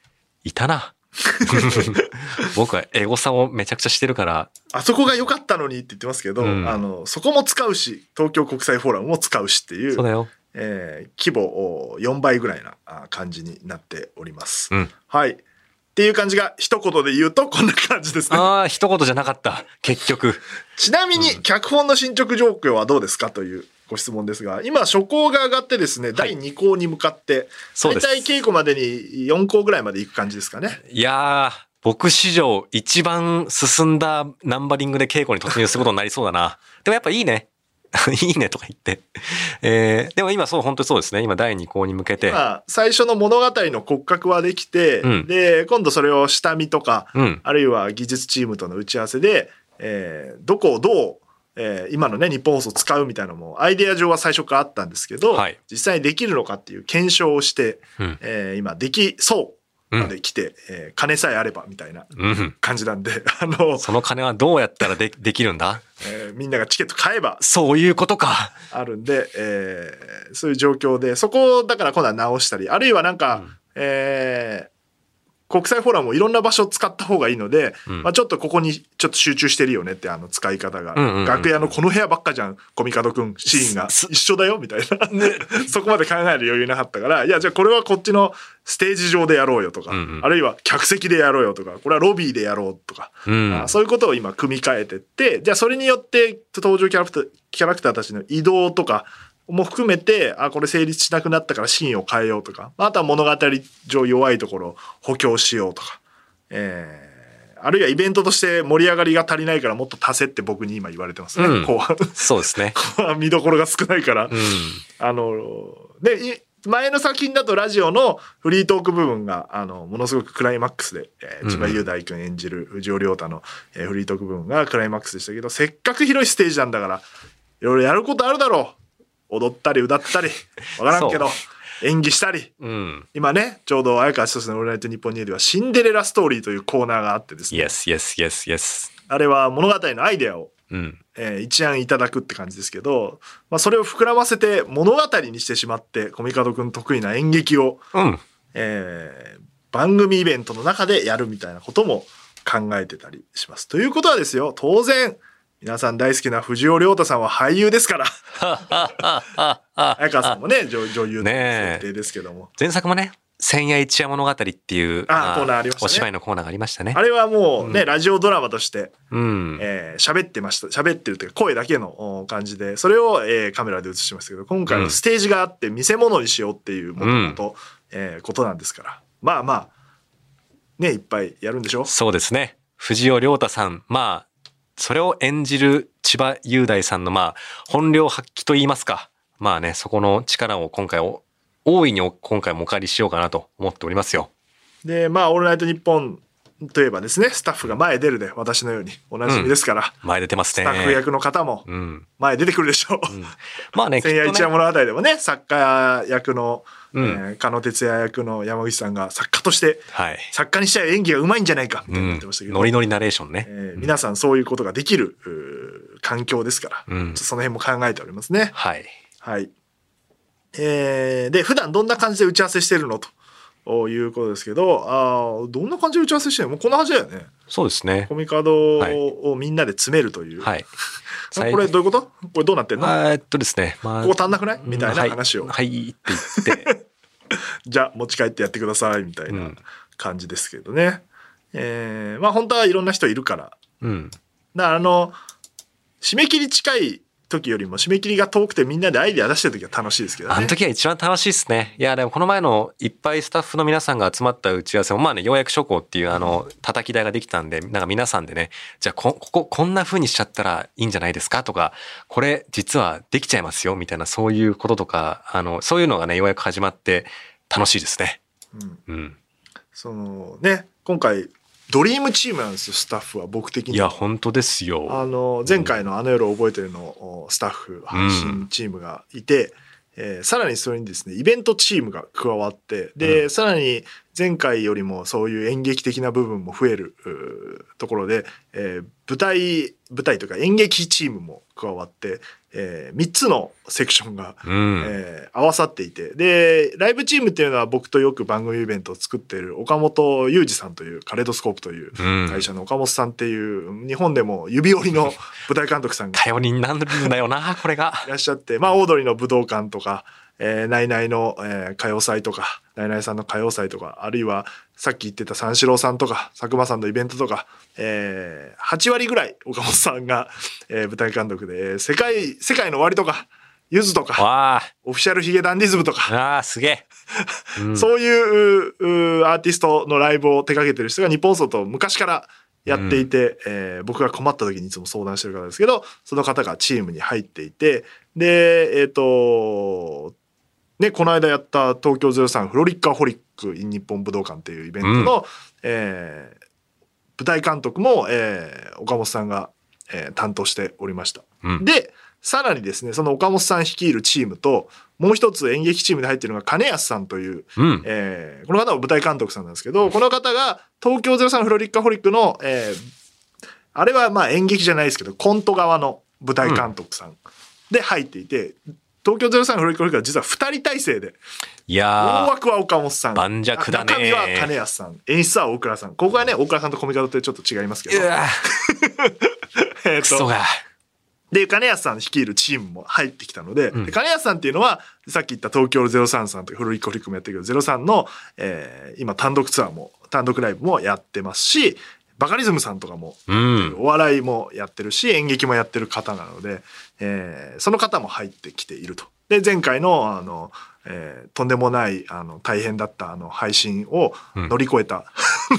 [0.43, 0.95] いたな。
[2.57, 10.29] 僕はエゴサをめちゃくちゃしてるから、あそこが良かったのにって言ってますけど、うんあの、そこも使うし、東京国際フォーラムも使うしっていうそう、だよ。
[10.55, 14.69] えー規模を4倍ぐらいなあ感じになっております。
[14.73, 14.91] うん。
[15.07, 15.31] はい。
[15.31, 18.39] っていう感じが一言で言うとこんな感じですね。
[18.39, 19.65] ああ、一言じゃなかった。
[19.83, 20.41] 結局。
[20.77, 27.49] ちなみに脚本の進捗状況はどうですかというご質問ですが、今初稿が上がってですね、第2項に向かって、
[27.83, 28.81] 大体稽古までに
[29.27, 30.81] 4項ぐらいまで行く感じですかね。
[30.91, 36.61] いやー、僕史上一番進んだナンバリングで稽古に突入することになりそうだな。
[36.85, 37.49] でもやっぱいいね。
[38.23, 39.01] いいねとか言って。
[39.63, 41.23] えー、でも今そう、本当にそうですね。
[41.23, 42.31] 今第2項に向けて。
[42.31, 47.41] まあ、最初の物語の骨格はできて、うんで、今度それを下見とか、うん。
[47.43, 49.51] あるいは技術チームとの打ち合わせで、
[49.81, 51.20] えーどこをどう、
[51.57, 58.19] えー今のね日本放送使うみたいなのもアイデア上は最初からあったんですけど、はい実際にできるのかっていう検証をして、うん。
[58.21, 59.55] えー今できそ
[59.91, 62.57] うまで来て、えー金さえあればみたいなうん。
[62.61, 65.81] 感じなんで あの、その金はどうやったらでできるんだ？
[66.07, 68.53] えーみんながチケット買えばそういうことか。
[68.71, 74.80] あるんで、えーそういう状況でそこをだから今度は直したりあるいはなんか、うんえー
[75.51, 78.03] 国際フォーラムをいろんな場所を使った方がいいので、うん。
[78.05, 83.91] まあ、ちょっとここにちょっと集中してるよねってあの使い方が、うんうんうん楽屋のこの部屋ばっかじゃんコミカドくんシーンが。
[83.91, 84.87] す一緒だよみたいな、
[85.69, 88.33] そこまで考える余裕なかったからいやじゃあこれはこっちの
[88.65, 90.25] ステージ上でやろうよとか、うんうん。
[90.25, 93.61] あるいは客席でやろうよとかこれはロビーでやろうとか、うん。
[93.65, 93.69] あ。
[93.69, 99.05] そういうことを今組み替えてってじゃあそれによって登場キャラクターキャラクターたちの移動とか
[99.51, 103.37] も含めてあこれ成立しなくなったからシーンを変えようとかあとは物語
[103.87, 106.01] 上弱いところを補強しようとか、
[106.51, 107.11] えー
[107.63, 112.73] あるいはイベントとして盛り上がりが足りないからもっと足せって僕に今言われてますね、うん後半そうですね。
[112.97, 114.41] 後半見どころが少ないから、うん。
[114.99, 116.35] あのでい
[116.67, 123.43] 前の作品だとラジオのフリートーク部分が、あの、ものすごくクライマックスで、えーうん千葉雄大君演じる藤尾亮太の、
[123.75, 128.80] えーフリートーク部分がクライマックスでしたけど、せっかく広いステージなんだから、いろいろやることあるだろう。
[129.31, 130.29] 踊ったり歌ったり、
[130.79, 132.53] わからんけどそ、演技したり。
[132.61, 133.09] うん。
[133.15, 138.91] 今ね、ちょうど綾川千歳のオールナイトニッポンニューではシンデレラストーリーというコーナーがあってですね、yes, yes, yes, yes.
[139.09, 140.99] あれは物語のアイデアをうん。
[141.17, 148.19] えー一案いただくって感じですけど、まあ、それを膨らませて物語にしてしまってコミカドくん得意な演劇を、うん。
[148.55, 152.05] えー番組イベントの中でやるみたいなことも
[152.45, 153.69] 考えてたりします。
[153.69, 155.17] ということはですよ当然
[155.63, 158.07] 皆さん大好きな藤尾亮太さんは俳優ですから。
[159.99, 165.85] 綾川さんもね女女優の設定ですけども、前作もね、千夜一夜物語っていう、あコーナーありましたね。
[165.85, 166.95] お芝居のコーナーがありましたね。
[166.97, 167.03] あ。
[167.03, 169.59] れはもうね、ラジオドラマとしてうん。
[169.61, 170.69] えー喋ってました。
[170.69, 177.57] 喋ってるというか声だけのお感じでそれを、えーカメラで映してましたけど今回はステージがあって見せ物にしようっていうもともと
[177.91, 179.03] えーことなんですから。
[179.21, 179.69] まあまあ
[180.79, 181.85] ねいっぱいやるんでしょ？
[181.85, 182.57] そうですね。
[182.77, 183.85] 藤尾亮太さん。
[183.89, 184.30] まあ、
[184.81, 187.35] それを演じる千葉雄大さんの、まあ、
[187.69, 189.11] 本領発揮といいますか。
[189.39, 191.23] まあね、そこの力を今回を、
[191.67, 194.31] 大いに今回もお借りしようかなと思っておりますよ。
[194.85, 196.23] でまあ「オールナイトニッポン」
[196.69, 200.65] といえばですねスタッフが前出るで私のようにおなじみですから、前出てますね。
[200.67, 202.07] スタッフ役の方もうん。
[202.19, 203.01] 前出てくるでしょう。
[203.77, 204.49] まあね、 千夜一夜。
[204.51, 210.19] 物語でもね作家役の、うんえー加納哲也役の山口さんが作家としてはい。
[210.33, 212.51] 作家にしちゃ演技がうまいんじゃないかみたいになうんってましたけ。
[212.51, 213.47] ど、ノリノリナレーションね。
[213.49, 215.17] えー皆さんそういうことができる
[216.03, 218.51] 環境ですから、うんその辺も考えておりますね。
[218.53, 218.85] はい。
[219.21, 219.51] はい。
[220.59, 223.09] えーで、普段どんな感じで打ち合わせしてるのと
[223.67, 227.27] いうことですけど、あーどんな感じで打ち合わせしてもうこんな感じだよね。
[227.49, 228.15] そうですねコ。
[228.15, 230.43] ミカドをみんなで詰めるという。
[230.43, 230.65] はい。
[231.35, 232.03] これどういうこと？
[232.03, 232.87] これどうなってんの？
[232.87, 233.77] こえーっとですね。
[233.83, 234.61] まあ、こ足んなくない？
[234.65, 235.47] みたいな話を。
[235.47, 235.51] はい。
[235.51, 236.13] はいって
[236.47, 236.87] 言って、
[237.67, 239.57] じゃあ持ち帰ってやってくださいみたいうなん
[239.97, 241.03] 感じですけどね。
[241.53, 244.11] えーまあ本当はいろんな人いるからうん。
[244.57, 245.13] だからあの
[246.01, 250.35] 締め切り近い時よりも締め切りが遠くてみんなでアイデア出してる時は楽しいですけどね。
[250.35, 251.75] あの時は一番楽しいですね。
[251.79, 261.73] いや、でもこの前のいっぱいスタッフの皆さんが集まった打ち合わせも、まあね、ようやく諸行っていうあの、叩き台ができたんで、なんか皆さんでね、じゃあこ、ここ、こんな風にしちゃったらいいんじゃないですかとか、
[262.09, 267.07] これ実はできちゃいますよみたいなそういうこととか、あの、そういうのがね、ようやく始まって
[267.49, 268.21] 楽しいですね。
[268.89, 269.17] うんうん。
[269.73, 271.31] そのね今回
[271.71, 274.89] ドリームチームなんですよスタッフは僕的にいや、本当ですよ。
[274.91, 279.53] あの前回の「あの夜を覚えてるの」おスタッフ配信チームがいて、
[279.97, 283.85] えーさらにそれにですねイベントチームが加わってで、さらに
[284.17, 286.95] 前回よりもそういう演劇的な部分も増える
[287.79, 292.21] ところで、えー舞台舞台というか演劇チームも加わって、
[292.53, 294.85] え3つのセクションがうん。
[294.87, 305.13] えー合わさっていてでライブチームっていうのは僕とよく番組イベントを作っている岡本裕二さんというカレドスコープといううん会社の岡本さんっていう日本でも指折りの
[305.49, 307.95] 舞台監督さんが頼りになるんだよな、これが。
[308.07, 310.05] いらっしゃってまあオードリーの武道館とか、
[310.41, 317.47] えー、ナイナイの、えー歌謡祭とかナイナイさんの歌謡祭とかあるいはさっき言ってた三四郎さんとか佐久間さんのイベントとか、
[317.79, 320.29] えー、8割ぐらい岡本さんが、
[320.69, 323.29] えー舞台監督で、えー世界世界の終わりとか
[323.71, 326.87] ゆずとかオフィシャルヒゲダンディズムとかああ、すげえ。
[327.61, 327.77] うん。
[327.77, 332.29] そういうううアーティストのライブを手掛けてる人が日本層と昔から
[332.65, 337.85] やっていて、えー僕が困った時にいつも相談してる方ですけどその方がチームに入っていて
[338.17, 340.15] でえっ、と
[340.81, 345.25] ねこの間やった東京03フロリッカホリック in 日本武道館っていうイベントの、
[345.63, 346.51] えー
[347.23, 349.51] 舞台監督も、えー岡本さんが、
[349.93, 351.23] えー担当しておりました。
[351.45, 357.83] うんでさらにですねその岡本さん率いるチームともう一つ演劇チームで入っているのが金安さんという、うん。
[357.85, 363.01] えーこの方は舞台監督さんなんですけどこの方が東京03フロリッカホリックの、えー
[363.73, 367.17] あれはまあ演劇じゃないですけどコント側の舞台監督さん
[367.71, 368.55] で入っていて、
[369.05, 371.15] 東京03フロリッカホリックは実は2人体制で。
[371.67, 373.15] い大やー、枠は岡本さん。
[373.15, 373.93] 盤石だね。
[373.93, 375.01] 中身は金安さん。
[375.07, 375.95] 演出は大倉さん。
[375.95, 378.03] ここはね大倉さんとコミカドってちょっと違いますけど。
[378.05, 380.03] えーと。
[380.03, 380.45] クソが。
[381.33, 383.87] で金安さん率いるチームも入ってきたので,、ん。
[383.87, 391.77] で金安さんっていうのはさっき言った東京03さんというフルリコリックもやってるけど03の、えー今単独ツアーも単独ライブもやってますし
[392.19, 393.77] バカリズムさんとかもうん。
[393.79, 396.63] お笑いもやってるし演劇もやってる方なので、
[397.01, 399.05] えーその方も入ってきていると。
[399.29, 400.51] で前回のあの、
[400.87, 405.05] えーとんでもないあの大変だったあの配信を乗り越えた、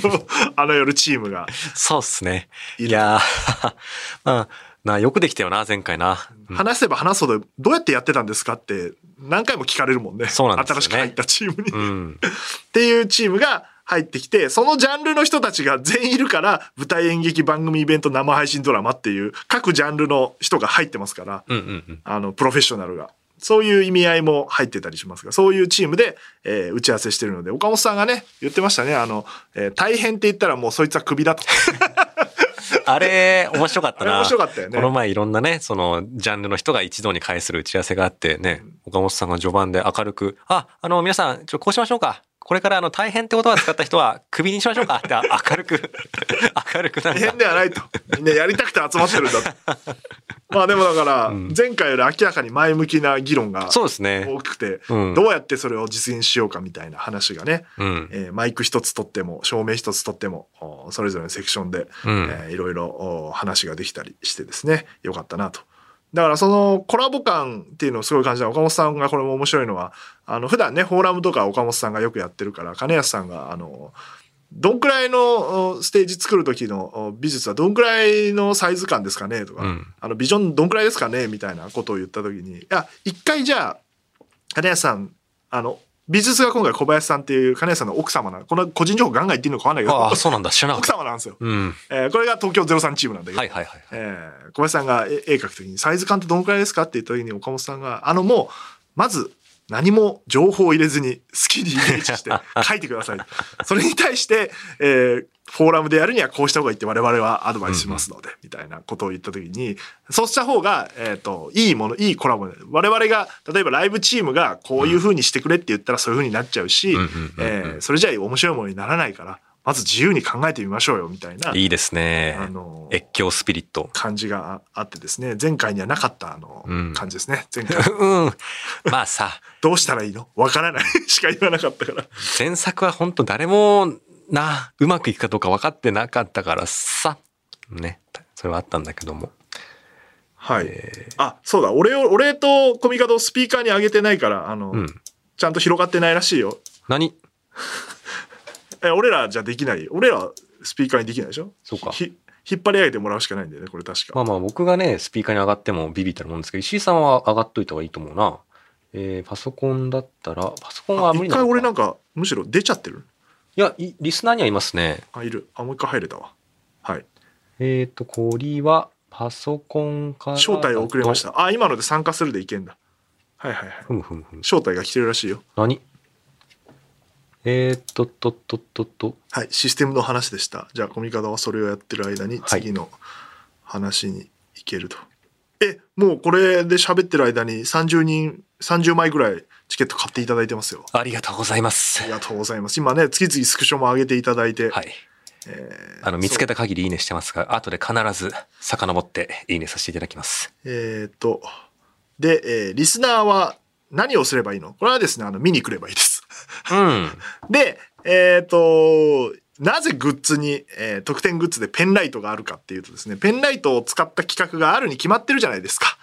[0.55, 2.49] あの夜チームがそうっすね。
[2.77, 3.73] いやー
[4.23, 4.47] まあ、
[4.83, 6.17] な、よくできたよな、前回な。
[6.49, 10.27] うん話せば話すほど、どうやってやってたんですかって、何回も聞かれるもんね。
[10.27, 11.71] そうなんですよね新しく入ったチームに。
[11.71, 12.19] うん。
[12.67, 22.01] っていうチームが入ってきて、そのジャンルの人たちが全員いるから、舞台演劇番組イベント生配信ドラマっていう、各ジャンルの人が入ってますから、うんうんうん。
[22.05, 23.09] あの、プロフェッショナルが。
[23.37, 28.95] そういう意味合いも入ってたりしますが、そういうチームで、えー打ち合わせしてるので、岡本さんがね、言ってましたね。
[28.95, 29.25] あの、
[29.55, 31.43] えー大変って言ったらもうそいつはクビだと。
[32.85, 34.19] あれ、面白かったな。
[34.19, 42.21] 面白かったよねこの前いろんなね、その、ジャンルの人が一堂に会する打ち合わせがあってね、岡本さんが序盤で明るく、あ、あの、皆さん、ちょ、こうしましょうか。
[42.43, 45.79] これからあの、大変って言葉を使った人は、 クビにしましょうかってあ明るく、
[46.75, 47.81] 明るくなん大か変ではないと。
[48.17, 49.95] みんなやりたくて集まってるんだと。
[50.49, 53.69] まあでもだから、前回より明らかに前向きな議論が。
[54.27, 58.09] 大きくて、うんどうやってそれを実現しようかみたいな話がね、うん。
[58.11, 61.87] えーマイク一つ取っても照明一つ取ってもおそれぞれのセクションで、
[62.49, 65.61] いろいろお話ができたりしてですねよかったなと。
[66.13, 69.93] だからそのコラボ感っていうのをすごい感じた岡本さんがこれも面白いのは
[70.33, 73.93] あの普段ねフォーラムとか岡本さんがよくやってるから金安さんがあの
[74.53, 85.11] どんくらいのおステージ作る時のお美術はどんくらいのサイズ感ですかねとか、うんあのビジョンどんくらいですかねみたいなことを言った時にいや一回じゃあ金安さん
[85.49, 90.49] あの美術が今回小林さんっていう金安さんの奥様なこの個人情報ガンガン言っていいのかわかんないけどああ、そうなんだ。
[90.49, 90.93] 知らなかっ奥た。
[90.97, 91.37] 様なんですよ。
[91.39, 91.73] うん。
[91.89, 93.81] えーこれが東京03チームなんだけど、はいはいはい。
[93.91, 98.53] えー小林さんが絵絵描くときにサイズ感ってどのくらいですかって言った時に岡本さんがあのもう
[98.95, 99.31] まず
[99.71, 102.31] 何も情報を入れずに好きにイメージして
[102.61, 103.19] 書いてください。
[103.65, 109.75] それに対して、えーフォーラムでやるにはこうした方がいいって我々はアドバイスしますので、みたいなことを言った時に、
[110.09, 116.95] そうした方が、えっ、と、いいもの、いいコラボで、我々が、例えばライブチームがこういう風にしてくれって言ったらそういう風になっちゃうし
[117.37, 121.51] えーそれじゃあ面白いものにならないから、まず自由に考えてみましょうよ、みたいな。
[121.55, 122.35] いいですね。
[122.39, 122.47] あ。
[122.49, 123.89] の越境スピリット。
[123.93, 125.35] 感じがあってですね。
[125.39, 126.93] 前回にはなかったあの、うん。
[126.93, 127.45] 感じですね。
[127.55, 127.77] 前回。
[127.93, 128.33] うん。
[128.91, 130.27] まあさ、どうしたらいいの？
[130.35, 130.83] わからない。
[131.07, 132.05] しか言わなかったから。
[132.39, 133.93] 前作は本当誰も
[134.31, 137.17] な、うまくいくかどうか分かってなかったからさ、
[137.69, 138.01] ね、
[138.33, 139.31] それはあったんだけども。
[140.35, 140.71] はい、
[141.17, 141.71] あそうだ。
[141.71, 145.01] 俺を俺とコミカドをスピーカーに上げてないからあの、うん。
[145.37, 146.57] ちゃんと広がってないらしいよ。
[146.87, 147.15] 何？
[148.83, 149.87] え俺らじゃできない。
[149.89, 150.31] 俺ら
[150.63, 151.53] スピーカーにできないでしょ？
[151.63, 151.91] そうか。
[151.91, 152.13] ひ
[152.49, 158.39] 引っ張り上げてもらうしかないんだよねこれ確か、まあまあ僕がね、スピーカーに上がってもビビったらもんですけど、石井さんは上がっといた方がいいと思うな。
[158.93, 161.51] えー、パソコンだったら、パソコンは無理一回なのか。
[161.51, 163.05] 俺なんかむしろ出ちゃってる？
[163.55, 165.03] いやい、リスナーにはいますね。
[165.13, 165.47] あいる。
[165.53, 166.33] あもう一回入れたわ。
[166.81, 167.05] はい。
[167.59, 170.37] えっ、ー、と、これはパソコンから。
[170.37, 171.21] 招待を送れまし。
[171.21, 171.39] た。
[171.39, 172.75] あ今ので参加するでいけんだ。
[173.37, 173.83] はいはいはい。
[173.83, 174.39] ふむふむふむ。
[174.39, 175.43] 招待が来てるらしいよ。
[175.55, 175.79] 何？
[177.43, 179.15] えー、っとっとっとっとっと。
[179.31, 180.67] はい、システムの話でした。
[180.73, 182.89] じゃあ、コミカドはそれをやってる間にはい次の
[183.63, 184.97] 話に行けると。
[185.59, 190.85] え、もうこれで喋ってる間に30人、30枚ぐらいチケット買っていただいてますよ。
[190.91, 192.11] ありがとうございますあり。
[192.11, 192.77] がとうございます。
[192.77, 194.91] 今ね、次々スクショも上げていただいて、はい。
[195.47, 200.53] えーあの、見つけた限りいいねしてますが、後で必ず遡っていいねさせていただきます。
[200.65, 201.41] えーっと、
[202.19, 203.57] で、えーリスナーは
[203.91, 204.73] 何をすればいいの？
[204.73, 206.10] これはですね、あの、見に来ればいいです。
[206.71, 207.09] うん。
[207.49, 215.97] で、えっ、と、なぜグッズに、えー特典グッズでペンライトがあるかっていうとですね、ペンライトを使った企画があるに決まってるじゃないですか。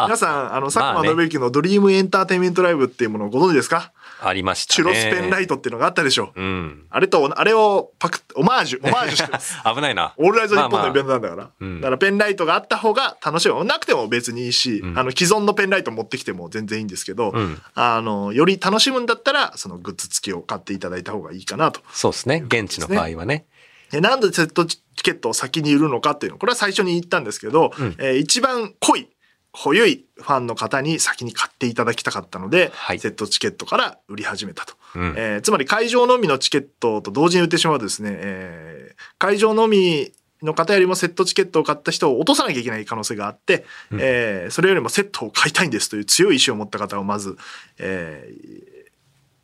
[0.00, 3.92] 皆さん、あの、佐久間信之のドリームエンターテインメントライブっていうものをご存知ですか？
[4.20, 4.90] ありましたチュね。
[4.90, 6.40] ロスペンライトっていうのがあったでしょう。
[6.40, 6.86] うん。
[6.90, 9.56] あれと、あれをパクッ、オマージュ、オマージュしてます。
[9.64, 10.14] 危ないな。
[10.16, 11.08] オールライト日本のイベント。
[11.08, 11.50] トなんだから。
[11.60, 13.64] うんだからペンライトがあった方が楽しい。
[13.64, 21.80] なくても別にいいし、うんあの既存のペンライト持ってきても全然いいんですけど、うんあの、より楽しむんだったら、そのグッズ付きを買っていただいた方がいいかなと。
[21.92, 22.44] そうですね。
[22.46, 23.46] 現地の場合はね。
[23.92, 29.08] えなんでセットチケットを先に売るのかっていうのこれは最初に言ったんですけど、うんえー一番濃い
[29.56, 32.98] 濃ゆいファンの方に先に買っていただきたかったので、はい。
[32.98, 35.14] セットチケットから売り始めたと、うん。
[35.16, 40.12] えーつまり会場のみのチケットと同時に売ってしまうとですね、えー会場のみ
[40.42, 47.36] の方よりもセットチケットを買った人を落とさなきゃいけない可能性があって、えーそれよりもセットを買いたいんですという強い意志を持った方をまず、
[47.78, 48.74] えー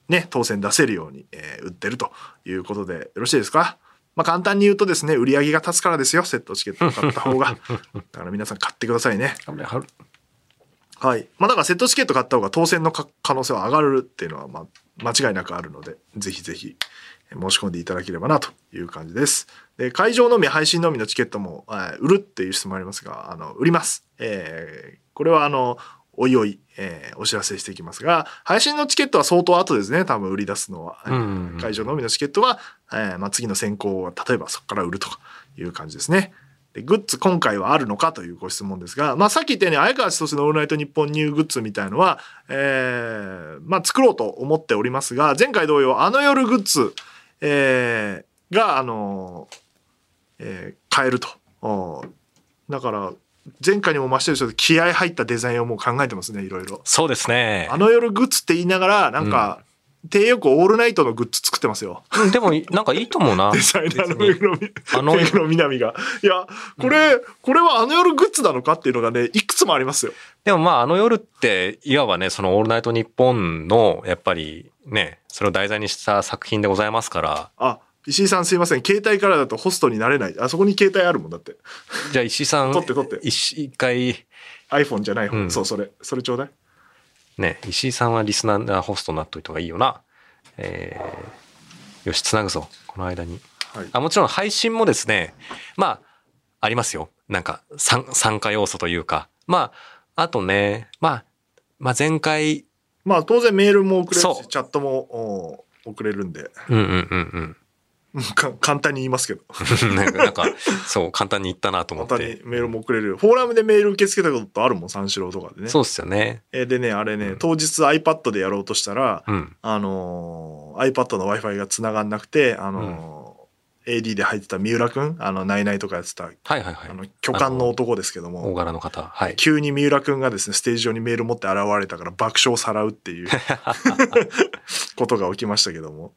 [0.09, 2.13] ね、当選出せるように、えー売ってると
[2.45, 3.79] いうことでよろしいですか？
[4.17, 7.57] まあ簡単に言うとですね、売り上げが立つからですよ、セットチケットを買った方が。
[8.13, 9.35] だから皆さん買ってくださいね。
[10.99, 11.29] はい。
[11.39, 14.67] まあだからセットチケット買った方が当選のか可能性は上がるっていうのはまあ
[15.03, 16.77] 間違いなくあるので、ぜひぜひ
[17.31, 19.47] えー申し込んでいただければなという感じです。
[19.79, 24.05] で、会場のみ配信のみのチケットも、えー売るっていう質問ありますが、あの、売ります。
[24.19, 25.77] えーこれはあの、
[26.23, 30.99] おいおい、えーお知らせしていきますが、配信のチケットは相当後ですね、多分売り出すのは。
[31.07, 32.59] うんうんうん会場のみのチケットは、
[32.93, 35.19] えーまあ、次の選考は、例えばそこから売るとか
[35.57, 36.33] いう感じですね。
[36.75, 46.95] でグッズ今回はあるのかというご質問ですが、まあ、さっき言ったように綾川千歳の「オールナイトニッポンニューグッズ」みたいのは、えーまあ、作ろうと思っておりますが前回同様あの夜グッズ、
[47.41, 49.49] えーが、あの
[50.39, 51.29] えー買えると。
[51.63, 52.05] お
[52.69, 53.13] だから
[53.65, 56.81] 前回にも増してるに気合入ったデザインをもう考えてますねいろいろ。
[56.85, 57.79] そうですねあ。
[57.79, 59.63] の夜グッズって言いながらなんか、
[60.09, 62.03] 手よくオールナイトのグッズ作ってますよ。
[62.17, 63.51] うんでも、なんかいいと思うな。
[63.53, 65.95] デザイナーの目黒みあの目黒南が。
[66.23, 66.47] いや、
[66.81, 70.13] これ、これはあの夜グッズなのかっていうのがね、いくつもありますよ。
[70.45, 78.83] でもまあ、あの夜って、いわばね、そのオールナイトニッポンの、やっぱりね、それを題材にした作品でございますから、あ、石井さんすいません。
[78.85, 80.35] 携帯からだとホストになれない。
[80.39, 81.57] あそこに携帯あるもんだって。
[82.13, 84.27] じゃあ石井さん、撮って撮って一一回、
[84.71, 85.37] iPhone じゃない方。
[85.37, 85.91] うんそう、それ。
[86.01, 86.51] それちょうだい。
[87.39, 90.03] ね、石井さんはリスナーホストになっといた方がいいよな。
[90.57, 92.69] えー、よし、つなぐぞ。
[92.87, 93.41] この間に。
[93.75, 93.89] はい。
[93.93, 95.35] あもちろん配信もですね、
[95.77, 96.01] まあ、
[96.61, 97.11] ありますよ。
[97.29, 99.29] なんか参、参加要素というか。
[99.47, 99.73] ま
[100.17, 101.25] あ、あとね、まあ、
[101.79, 102.67] まあ前回、
[103.05, 107.57] まあ当然メールも送れるし、チャットもお送れるんで、うんうんうんうん。
[108.61, 109.43] 簡単に言いますけど。
[109.95, 110.45] なんか、なんか
[110.87, 112.43] そう、簡単に言ったなと思って簡単に。
[112.45, 113.17] メールも送れる。
[113.17, 115.69] フォーラムでメール受け付けたことあるもん、三四郎とかでね。
[115.69, 116.43] そうっすよね。
[116.53, 119.57] えーでね、あれね、うん当日 iPad でやろうとしたら、うん。
[119.63, 123.31] あのー iPad の Wi-Fi が繋がんなくて、あのー
[123.87, 126.95] AD で入ってた三浦くん、あの、ナイナイとかやってた、はいはいはいあ。
[126.95, 129.03] の、巨漢の男ですけど大も、柄の方。
[129.15, 129.37] はい。
[129.37, 133.29] 急に三浦くんがですね、ステージ上にメール持って現れたから爆笑をさらうっていう
[134.97, 136.13] ことが起きましたけども、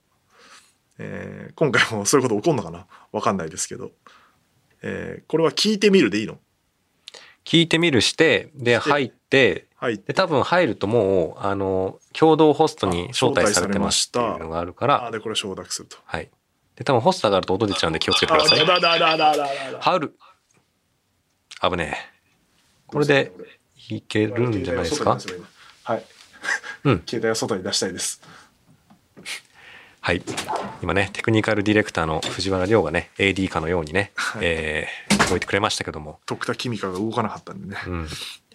[1.00, 2.86] えー今回もそういうこと起こんのかな？
[3.12, 3.91] わかんないですけど、
[4.82, 6.38] えーこれは聞いてみるでいいの？
[7.46, 9.98] 聞いてみるして、で、入って、はい。
[9.98, 15.98] で、多分入るともう、あの、共同ホストに招待されてますっていうのがあるかあら、で、これ承諾すると。
[16.06, 16.30] はい。
[16.78, 18.60] で、多分ホスト上がると音出ちゃうんで気をつけてください。
[18.62, 20.16] ハウル。
[21.62, 22.14] 危ねえ。
[22.88, 23.34] これで
[23.89, 25.20] いけるんじゃないですか？
[25.84, 26.06] はい。
[26.86, 28.22] うん携帯を外に出したいです。
[30.06, 30.22] はい。
[30.82, 36.20] 今ね、テクニカルディレクターの藤原亮がね、AD かのようにね、はいえー、動いてくれましたけども。
[36.26, 37.82] 徳田君香が動かなかったんでね。
[37.88, 38.08] うん。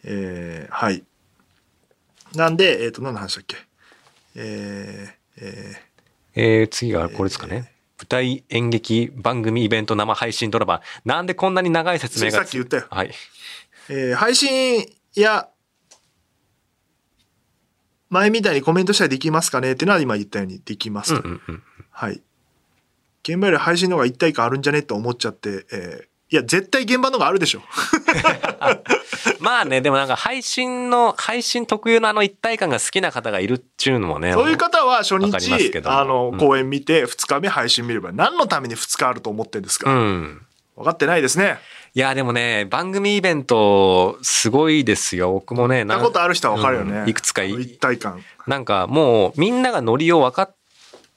[0.05, 1.03] えーはい。
[2.35, 3.57] なんで、えっ、と、何の話だっけ？
[4.37, 5.83] えーえ
[6.35, 7.73] えー、次がこれですかね。
[7.99, 10.83] 舞台演劇番組イベント生配信ドラマ。
[11.07, 13.09] なんでこんなに長い説明がさっき言ったよはい。
[13.09, 13.13] ー
[13.89, 15.49] えー配信や、
[18.11, 21.29] 前みたいにコメントしたらできますかねっていうのは今言ったようにできますと。
[21.29, 21.63] うんうんうん。
[21.91, 22.21] はい。
[23.23, 27.63] 現場より配信の方が一体感あるんじゃねって思っちゃって、えーいや、絶対現場の方があるでしょ。
[29.41, 34.35] まあね、でもなんか配信の、配信特有のあの一体感が好きな方がいるっちゅうのもね。
[34.35, 40.47] そういう方は初日、どあのう、ん公演見て、2日目配信見れば、何のために2日あると思ってんですうか、ん。
[40.79, 41.59] 分かってないですね。
[41.95, 45.33] いや、でもね、番組イベント、すごいですよ。
[45.33, 47.01] 僕もね、なことある人は分かるよね。
[47.01, 48.23] うんいくつか一体感。
[48.47, 50.57] なんかもうみんながノリを分かっ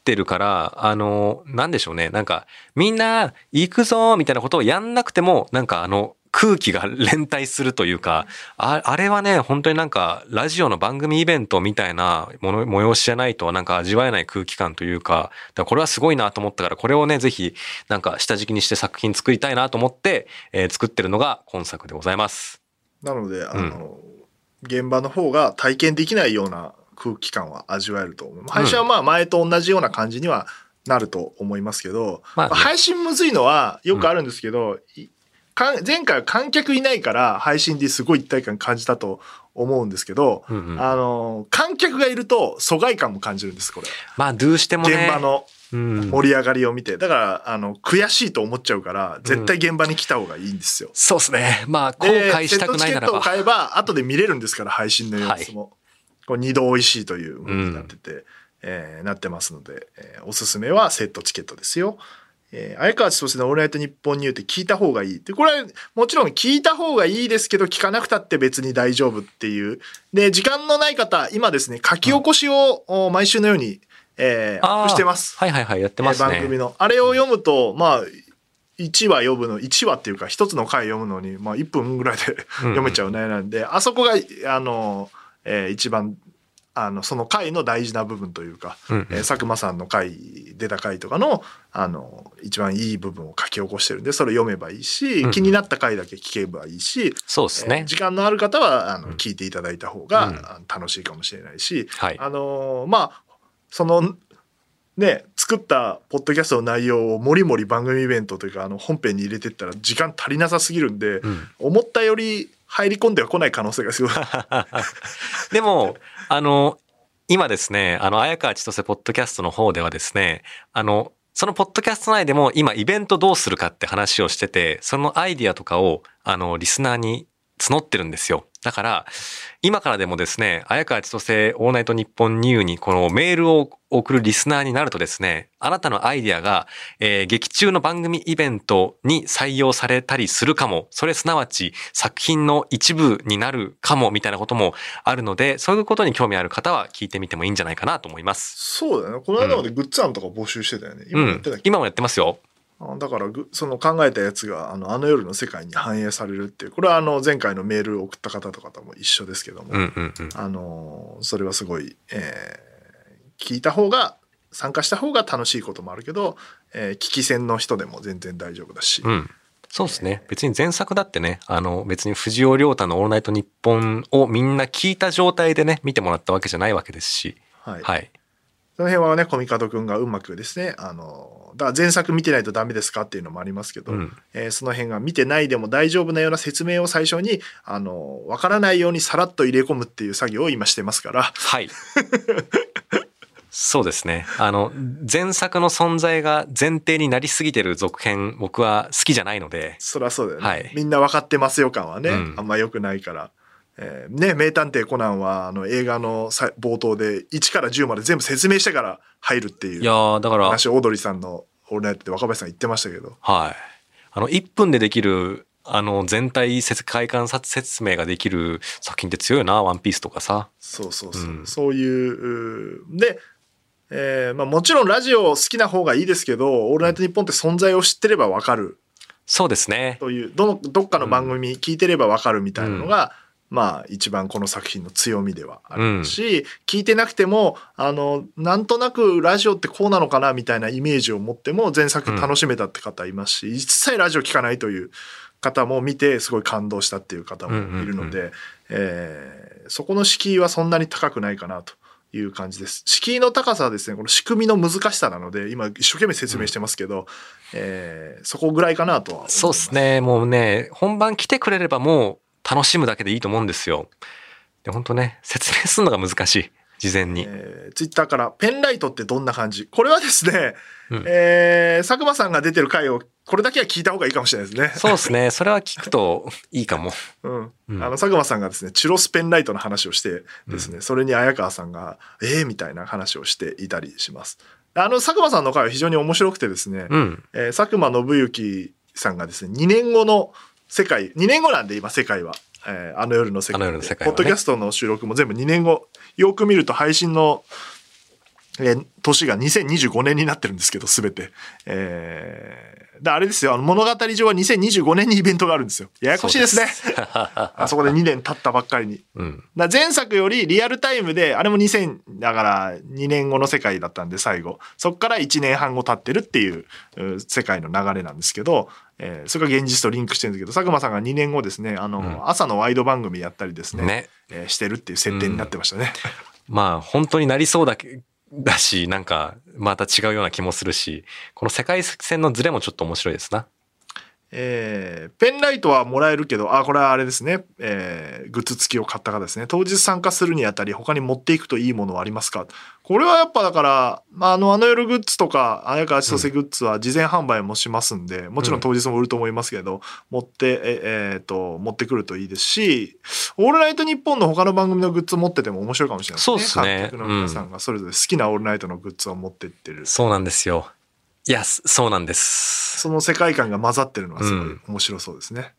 [0.03, 2.09] てるから、あの、なんでしょうね。
[2.09, 8.25] なんかみんな行くぞみたいなことをやんなくても、なんかあの空気が連帯するというか、
[8.57, 15.31] ああれはね、本当になんかラジオの番組イベントみたいなもの催しじゃないとなんか味わえない空気感というか、だか
[15.63, 17.53] らこれはすごいなと思ったから、これをね、ぜひ
[17.89, 22.61] なんか下敷きにして作品作りたいなと思って、えー作ってるのが今作でございます。
[23.03, 23.97] なので、あの、
[24.63, 28.45] 現場の方が体験できないような空気感は味わえると思う。
[28.47, 30.47] 配信はまあ前と同じような感じには
[30.85, 35.09] なると思いますけど、まあね配信むずいのはよくあるんですけど、い
[35.61, 39.19] か前回は観客いないから配信ですごい一体感感じたと
[39.53, 43.87] 思うんですけど、うんうんあの、観客がいると疎外感も感じるんです、これ。
[44.17, 44.95] まあ、どうしてもね。
[44.95, 46.97] 現場のうん盛り上がりを見て。
[46.97, 50.89] だから、あの、悔しいと思っちゃうから、絶対現場に来た方がいいんですよ。
[50.93, 51.63] そうですね。
[51.67, 53.07] まあ、後で悔したくないならば。
[53.07, 55.77] チケットを買えば後で見れるんですから配信の様子も、
[56.27, 58.25] こう二度美味しいというものになってて、
[58.63, 61.97] えーなってますので、えーおすすめはセットチケットですよ。
[62.53, 69.79] えー、相川千歳の「オールナイトニッポンニュー」って聞いた方がいいでこれはもちろん聞いた方がいいですけど聞かなくたって別に大丈夫っていう
[70.13, 73.79] で時間のない方今ですね書き起こしを、お毎週のように、
[74.17, 75.37] えーアップしてます。
[75.37, 76.57] はいはいはい、やってますえー番組ね。
[76.57, 78.03] のあれを読むとまあ
[78.77, 82.23] 1話読むの1話っていうか一つの回読むのに、まあ、1分ぐらいで
[82.61, 84.13] 読めちゃうねなんで、あそこが
[84.53, 85.09] あの、
[85.45, 86.17] えー一番
[86.73, 90.17] あのその回の大事な部分というか、うんうんえー佐久間さんの回
[90.57, 97.85] 出た回とかのあの一番いい部分を書き起こしてるんでそれを読めばいいし、うんうん気になった回だけ聞けばいいし、そうですねえー。
[97.85, 102.19] 時間のある方はあのうん聞いていただいた方が、うん楽しいかもしれないし、はい。
[102.19, 103.23] あのーまあ
[103.69, 104.15] その
[104.97, 114.11] ね作作ったポッドキャストの内容をもりもり番組イベントというかあの本編に入れてったら時間足りなさすぎるんで、うん思ったより入り込んでは来ない可能性がすごい。
[115.51, 115.97] でも、
[116.33, 116.77] あの、
[117.27, 127.27] 今ですね、あの、綾川千歳ポッドキャストの方ではですね、あの、そのポッドキャスト内でも今イベントどうするかって話をしてて、そのアイディアとかを、あの、リスナーに
[127.59, 128.45] 募ってるんですよ。
[128.63, 129.05] だから、
[129.63, 136.67] 今からでもですね、綾川千歳オーナイトニッポンニューにこのメールを送るリスナーになるとですね、あなたのアイディアが、
[136.99, 148.77] えー劇中の番組イベントに採用されたりするかも、それすなわち作品の一部になるかもみたいなこともあるので、そういうことに興味ある方は聞いてみてもいいんじゃないかなと思います。
[148.77, 149.19] そうだね。
[149.25, 151.05] この間までグッズ案とか募集してたよね。
[151.11, 151.41] うん。
[151.63, 152.37] 今もやってますよ。
[152.81, 160.29] あだからぐその考えたやつがあのあの夜の世界に反映されるっていうこれはあの前回のメールを送った方とかとも一緒ですけども、うんうんうん。
[160.33, 162.71] あのそれはすごい、えー
[163.41, 164.17] 聞いた方が
[164.51, 166.37] 参加した方が楽しいこともあるけど、
[166.75, 169.29] えー聞き戦の人でも全然大丈夫だし、うん。
[169.67, 170.23] そうですね。
[170.27, 177.35] 別に前作だってね、あの、別に藤尾亮太のオールナイトニッポンをみんな聞いた状態でね、見てもらったわけじゃないわけですし。
[177.61, 178.11] はいはい。
[178.81, 191.69] その辺はねコミカドくんがうまくですねあのだから前作見てないとダメですかっていうのもありますけど、うんえーその辺が見てないでも大丈夫なような説明を最初にあの分からないようにさらっと入れ込むっていう作業を今してますからはい。
[193.51, 194.25] そうですね。
[194.39, 194.71] あの、
[195.11, 203.29] 前作の存在が前提になりすぎてる続編、僕は好きじゃないので、そりゃそうだよね、はいみんな分かってますよ感はね、うんあんま良くないから。
[203.83, 213.55] えーね、名探偵コナンはあの映画のさ冒頭で1から10まで全部説明してから入るっていいうやーだから、話をオードリーさんの「オールナイト」で若林さん言ってましたけどはい。
[214.13, 220.49] あの、1分でできる、あの、全体世界観説明ができる作品って強いよな、ワンピースとかさ。
[220.59, 223.19] そうそうそう、うんそういうで、
[223.89, 228.79] えーまあ、もちろんラジオ好きな方がいいですけど「オールナイトニッポン」って存在を知ってれば分かる
[229.25, 229.97] そうですね。
[229.99, 233.13] というどのどっかの番組聞いてれば分かるみたいなのが、
[233.51, 244.89] まあ一番この作品の強みではあるし、聞いてなくてもあのなんとなくラジオってこうなのかなみたいなイメージを持っても前作楽しめたって方いますし、一切ラジオ聞かないという
[245.41, 248.31] 方も見てすごい感動したっていう方もいるので、うん
[248.69, 251.73] えーそこの敷居はそんなに高くないかなと。
[252.13, 252.83] いう感じです。
[252.85, 257.05] 敷居の高さはですねこの仕組みの難しさなので今一生懸命説明してますけど、
[257.53, 259.39] えーそこぐらいかなとは思います。
[259.39, 260.01] そうですね。
[260.01, 263.89] もうね、本番来てくれればもう楽しむだけでいいと思うんですよ。
[264.63, 266.51] で、本当ね、説明するのが難しい。
[266.79, 267.25] 事前に。
[267.27, 269.67] えー、ツイッターからペンライトってどんな感じ？
[269.67, 270.55] これはですね、
[270.89, 274.73] うんえー佐久間さんが出てる回をこれだけは聞いた方がいいかもしれないですね。
[274.75, 275.29] そうですね。
[275.31, 276.91] それは聞くといいかも。
[277.21, 284.39] うんうんあの佐久間さんがですねチュロスペンライトの話をしてですね、それに綾川さんが「えー?」みたいな話をしていたりします。
[284.73, 287.23] あの佐久間さんの回は非常に面白くてですね、うん。
[287.33, 290.33] えー佐久間信之さんがですね2年後の
[290.71, 292.33] 世界2年後なんで今世界は、
[292.65, 293.57] えーあの夜の世界。
[293.57, 294.17] あの夜の世界はね。
[294.17, 295.89] ポッドキャストの収録も全部2年後。
[296.15, 297.43] よく見ると配信の、
[298.57, 301.31] えー年が2025年になってるんですけど全て、
[301.65, 303.53] えーであれですよ。
[303.53, 305.89] あの物語上は2025年にイベントがあるんですよ。
[306.01, 306.67] ややこしいですね。
[306.67, 309.03] そ あそこで2年経ったばっかりに。
[309.15, 309.43] うん。
[309.57, 314.59] だ前作よりリアルタイムであれも2000だから2年後の世界だったんで最後。
[314.77, 316.65] そっから1年半後経ってるっていう
[316.97, 321.75] う世界の流れなんですけど、えーそれが現実とリンクしてるんですけど佐久間さんが2年後ですね。
[321.77, 322.29] あの、うん。
[322.29, 323.83] 朝のワイド番組やったりですね。
[323.83, 324.09] ね。
[324.29, 325.93] えーしてるっていう設定になってましたね。
[326.47, 328.01] まあ、本当になりそうだけ、
[328.33, 333.47] だし、なんか、また違うような気もするし、この世界線のズレもちょっと面白いですな。
[334.31, 339.45] えーペンライトはもらえるけどあこれはあれですね、えーグッズ付きを買った方ですね。
[339.47, 342.47] 当日参加するにあたり他に持っていくといいものはありますか？
[342.83, 348.59] これはやっぱだから、まあ、あのあの夜グッズとか綾川千歳グッズは事前販売もしますんで、もちろん。
[348.61, 352.97] 当日も売ると思いますけど、持ってええーと持ってくるといいですし
[353.37, 356.37] 「オールナイトニッポン」の他の番組のグッズ持ってても面白いかもしれないですね。
[356.37, 356.89] そうっすね。
[356.89, 360.67] 観客の皆さんがそれぞれ好きな「オールナイト」のグッズを持ってってる、そうなんですよ。
[361.27, 362.79] いや、すそうなんです。
[362.79, 365.53] その世界観が混ざってるのはすごい面白そうですね。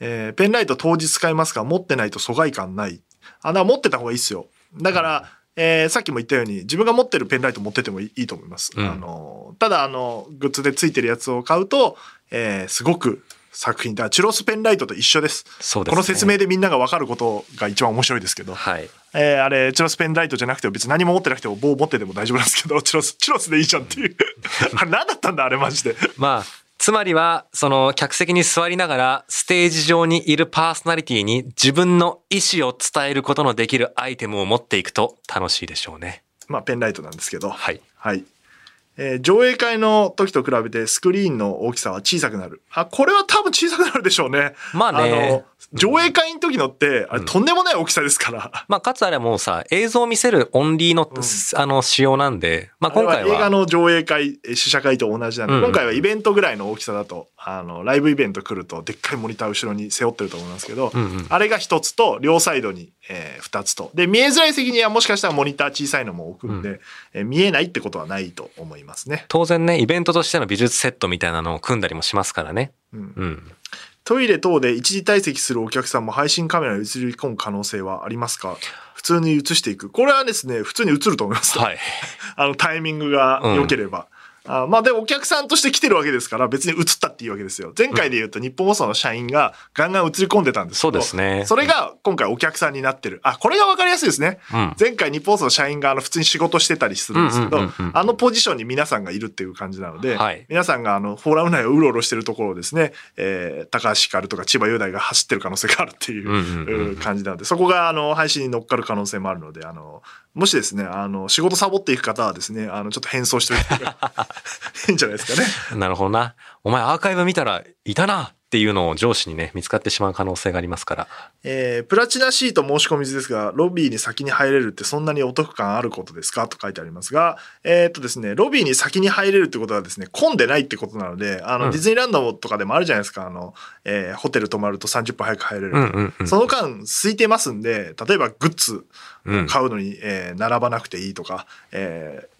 [0.00, 3.00] えーペンライト当日使いますか持ってないと疎外感ない。
[3.42, 4.46] あ、だ持ってた方がいいっすよ。
[4.80, 8.72] だから、えーさっきも言ったように自分が持ってるペンライト持っててもいいいいと思います。
[8.76, 11.96] うんあのただあのグッズでついてるやつを買うと、
[12.32, 15.44] えーすごく作品だチュロスペンライトと一緒です。
[15.76, 15.84] ね。
[15.84, 18.90] この説明でみんなが分かることが一番面白いですけど、はい。
[19.14, 24.16] えーあれチュロスペンライトじゃなくても別に何も持ってなくても棒持ってても大丈夫なんですけど チュロスチュロスでいいじゃんっていう
[24.76, 25.96] あれ何だったんだあれマジで。
[26.16, 36.22] まあ、つまりは、その客席に座りながら、ステージ上にいるパーソナリティに自分の意思を伝えることのできるアイテムを持っていくと楽しいでしょうね。
[36.48, 37.48] まあペンライトなんですけど。
[37.48, 37.80] はい。
[37.96, 38.24] はい。
[38.96, 42.62] えー上映会の時と比べてスクリーンの大きさは小さくなる。
[42.72, 44.54] あ、これは多分小さくなるでしょうね。
[44.72, 48.64] まあねの、上映会の時のって、あれとんでもない大きさですから。
[48.68, 51.10] まあ、かつあれはもうさ、映像を見せるオンリーの、
[51.54, 63.90] あの、仕様なんで、まあ、今回は映画は、の上映会、えー試写会と同じなんで、うんうん今回はイベントぐらいの大きさだと、あの、ライブイベント来ると、でっかいモニター後ろに背負ってると思いますけど、うんうんあれが一つと、両サイドに、えー二つと。
[63.94, 66.80] で、見えづらい席にはもしかしたらモニター小さいのも置くんで、
[67.12, 69.24] えー見えないってことはないと思いますね。
[69.28, 72.72] 当然ね、イベントとしての美術セットみたいなのを組んだりもしますからね。
[72.92, 73.52] うんうん。
[74.04, 78.56] トイレ等で一時退席するお客さんも配信カメラに映り込む可能性はありますか？
[78.94, 79.88] 普通に映していく。
[79.90, 81.58] これはですね、普通に映ると思います。
[81.58, 81.78] はい。
[82.36, 84.06] あのタイミングが良ければ。
[84.46, 87.72] あまあでもお客さんとして来てるわけですから別に映ったっていいわけですよ。
[87.76, 93.20] 前回で言うと日本放送の社員がガンガン映り込んでたんですけどそうですねそれが今回お客さんになってる。
[93.22, 94.38] あ、これが分かりやすいですね。
[94.52, 106.20] うん前回日本放送の社員があの普通に仕事してたりするんですけど、あのポジションに皆さんがいるっていう感じなので、はい皆さんがあのフォーラム内をうろうろしてるところをですね、えー高橋ひかるとか千葉雄大が走ってる可能性があるってい
[106.92, 110.02] う,、感じなので、そこがあの配信に乗っかる可能性もあるので、あの、
[110.34, 113.86] もしですね、あの、仕事サボっていく方はですね、あの、ちょっと変装しておいてい
[114.90, 115.78] いんじゃないですかね。
[115.78, 116.34] なるほどな。
[116.64, 121.08] お前アーカイブ見たらいたなっていうのを上司にね、見つかってしまう可能性がありますから。
[121.42, 126.46] えープラチナシート申し込み図ですが、ロビーに先に入れるってそんなにお得感あることですか？
[126.46, 135.72] と書いてありますが、えーっとですね、ロビーに先に入れるってことはですね、混んでないってことなので、あの、うんディズニーランドとかでもあるじゃないですか、あの、えーホテル泊まると30分早く入れる。
[135.72, 136.26] うんうんうん。
[136.28, 138.84] その間空いてますんで、例えばグッズ
[139.24, 142.33] うん買うのに、えー並ばなくていいとか、えー